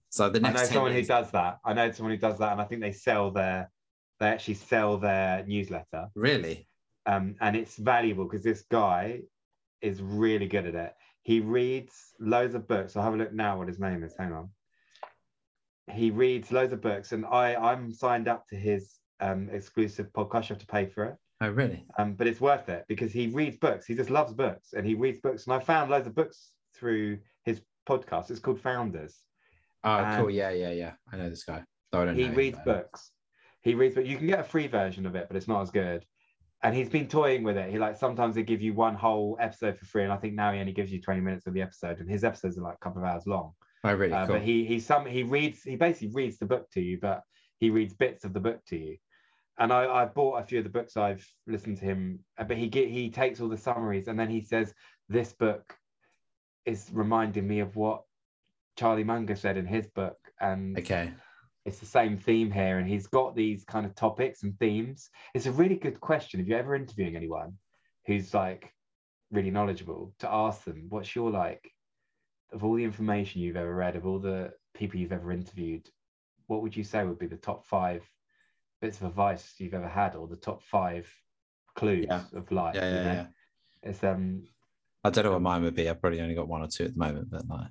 [0.08, 1.58] So the next I know someone who does that.
[1.64, 3.70] I know someone who does that, and I think they sell their,
[4.18, 6.66] they actually sell their newsletter, really,
[7.06, 9.20] um, and it's valuable because this guy
[9.80, 10.94] is really good at it.
[11.22, 12.96] He reads loads of books.
[12.96, 14.14] I'll have a look now what his name is.
[14.18, 14.50] Hang on.
[15.90, 20.44] He reads loads of books, and I I'm signed up to his um, exclusive podcast.
[20.44, 21.16] You have to pay for it.
[21.42, 21.84] oh really?
[21.98, 23.86] um, but it's worth it because he reads books.
[23.86, 25.46] He just loves books, and he reads books.
[25.46, 28.30] And I found loads of books through his podcast.
[28.30, 29.18] It's called Founders.
[29.84, 30.30] Oh, Um, cool.
[30.30, 30.92] Yeah, yeah, yeah.
[31.12, 31.62] I know this guy.
[31.92, 33.10] Though I don't He reads books.
[33.60, 35.70] He reads, but you can get a free version of it, but it's not as
[35.70, 36.04] good.
[36.64, 37.70] And he's been toying with it.
[37.70, 40.52] He like sometimes they give you one whole episode for free, and I think now
[40.52, 42.84] he only gives you twenty minutes of the episode, and his episodes are like a
[42.84, 43.52] couple of hours long.
[43.84, 44.12] Oh, really?
[44.12, 44.36] Uh, cool.
[44.36, 47.22] But he he some he reads he basically reads the book to you, but
[47.58, 48.96] he reads bits of the book to you.
[49.58, 52.56] And I I bought a few of the books I've listened to him, uh, but
[52.56, 54.72] he get he takes all the summaries and then he says
[55.08, 55.76] this book
[56.64, 58.02] is reminding me of what
[58.76, 61.12] Charlie Munger said in his book, and okay.
[61.64, 62.78] It's the same theme here.
[62.78, 65.10] And he's got these kind of topics and themes.
[65.34, 67.54] It's a really good question if you're ever interviewing anyone
[68.06, 68.72] who's like
[69.30, 71.70] really knowledgeable to ask them, what's your like
[72.52, 75.88] of all the information you've ever read, of all the people you've ever interviewed,
[76.46, 78.02] what would you say would be the top five
[78.80, 81.10] bits of advice you've ever had, or the top five
[81.74, 82.22] clues Yeah.
[82.34, 82.76] of life?
[82.76, 83.12] Yeah, you yeah, know?
[83.12, 83.26] yeah.
[83.82, 84.44] It's um,
[85.02, 85.88] I don't know what mine would be.
[85.88, 87.70] I've probably only got one or two at the moment, but like,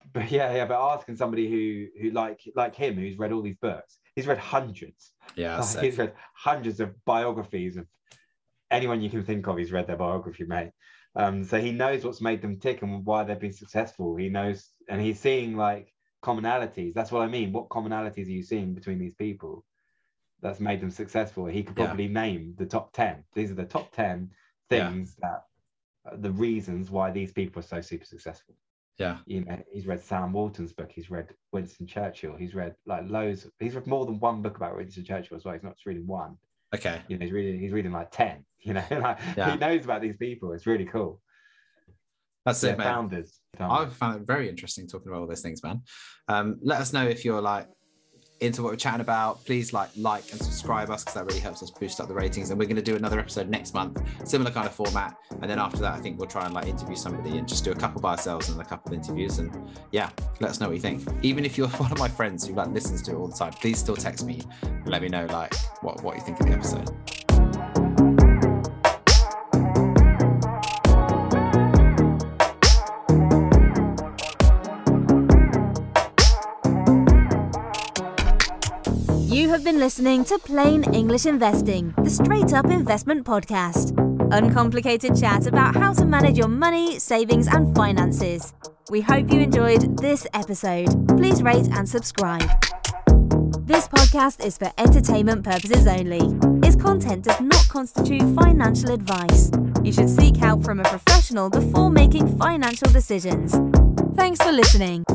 [0.12, 0.64] but yeah, yeah.
[0.66, 4.38] But asking somebody who who like like him, who's read all these books, he's read
[4.38, 5.12] hundreds.
[5.36, 7.86] yeah, Like, he's read hundreds of biographies of
[8.70, 9.56] anyone you can think of.
[9.58, 10.72] He's read their biography, mate.
[11.16, 14.16] Um, so he knows what's made them tick and why they've been successful.
[14.16, 15.92] He knows, and he's seeing like
[16.22, 16.94] commonalities.
[16.94, 17.52] That's what I mean.
[17.52, 19.64] What commonalities are you seeing between these people
[20.40, 21.46] that's made them successful?
[21.46, 21.86] He could Yeah.
[21.86, 23.24] probably name the top ten.
[23.34, 24.30] These are the top ten
[24.70, 24.88] Yeah.
[24.88, 25.42] things that
[26.20, 28.54] the reasons why these people are so super successful
[29.00, 33.08] yeah, you know, he's read Sam Walton's book, he's read Winston Churchill, he's read like
[33.08, 35.54] loads, he's read more than one book about Winston Churchill as well.
[35.54, 36.36] He's not just reading one,
[36.74, 37.00] okay.
[37.08, 39.52] you know, he's reading he's reading like 10, you know, like Yeah.
[39.52, 40.52] he knows about these people.
[40.52, 41.20] It's really cool.
[42.46, 42.86] That's it, man.
[42.86, 43.40] founders.
[43.58, 43.94] I founders.
[43.96, 45.82] found it very interesting talking about all those things, man.
[46.28, 47.68] Um, let us know if you're like
[48.40, 49.44] into what we're chatting about.
[49.44, 52.50] Please like, like, and subscribe us because that really helps us boost up the ratings.
[52.50, 55.16] And we're going to do another episode next month, similar kind of format.
[55.40, 57.72] And then after that, I think we'll try and like interview somebody and just do
[57.72, 59.38] a couple by ourselves and a couple of interviews.
[59.38, 59.52] And
[59.92, 60.10] yeah,
[60.40, 61.06] let us know what you think.
[61.22, 63.52] Even if you're one of my friends who like listens to it all the time,
[63.52, 66.52] please still text me and let me know like what what you think of the
[66.52, 67.19] episode.
[79.80, 83.96] Listening to Plain English Investing, the straight up investment podcast.
[84.30, 88.52] Uncomplicated chat about how to manage your money, savings, and finances.
[88.90, 91.08] We hope you enjoyed this episode.
[91.16, 92.46] Please rate and subscribe.
[93.60, 96.28] This podcast is for entertainment purposes only.
[96.62, 99.50] Its content does not constitute financial advice.
[99.82, 103.58] You should seek help from a professional before making financial decisions.
[104.14, 105.06] Thanks for listening.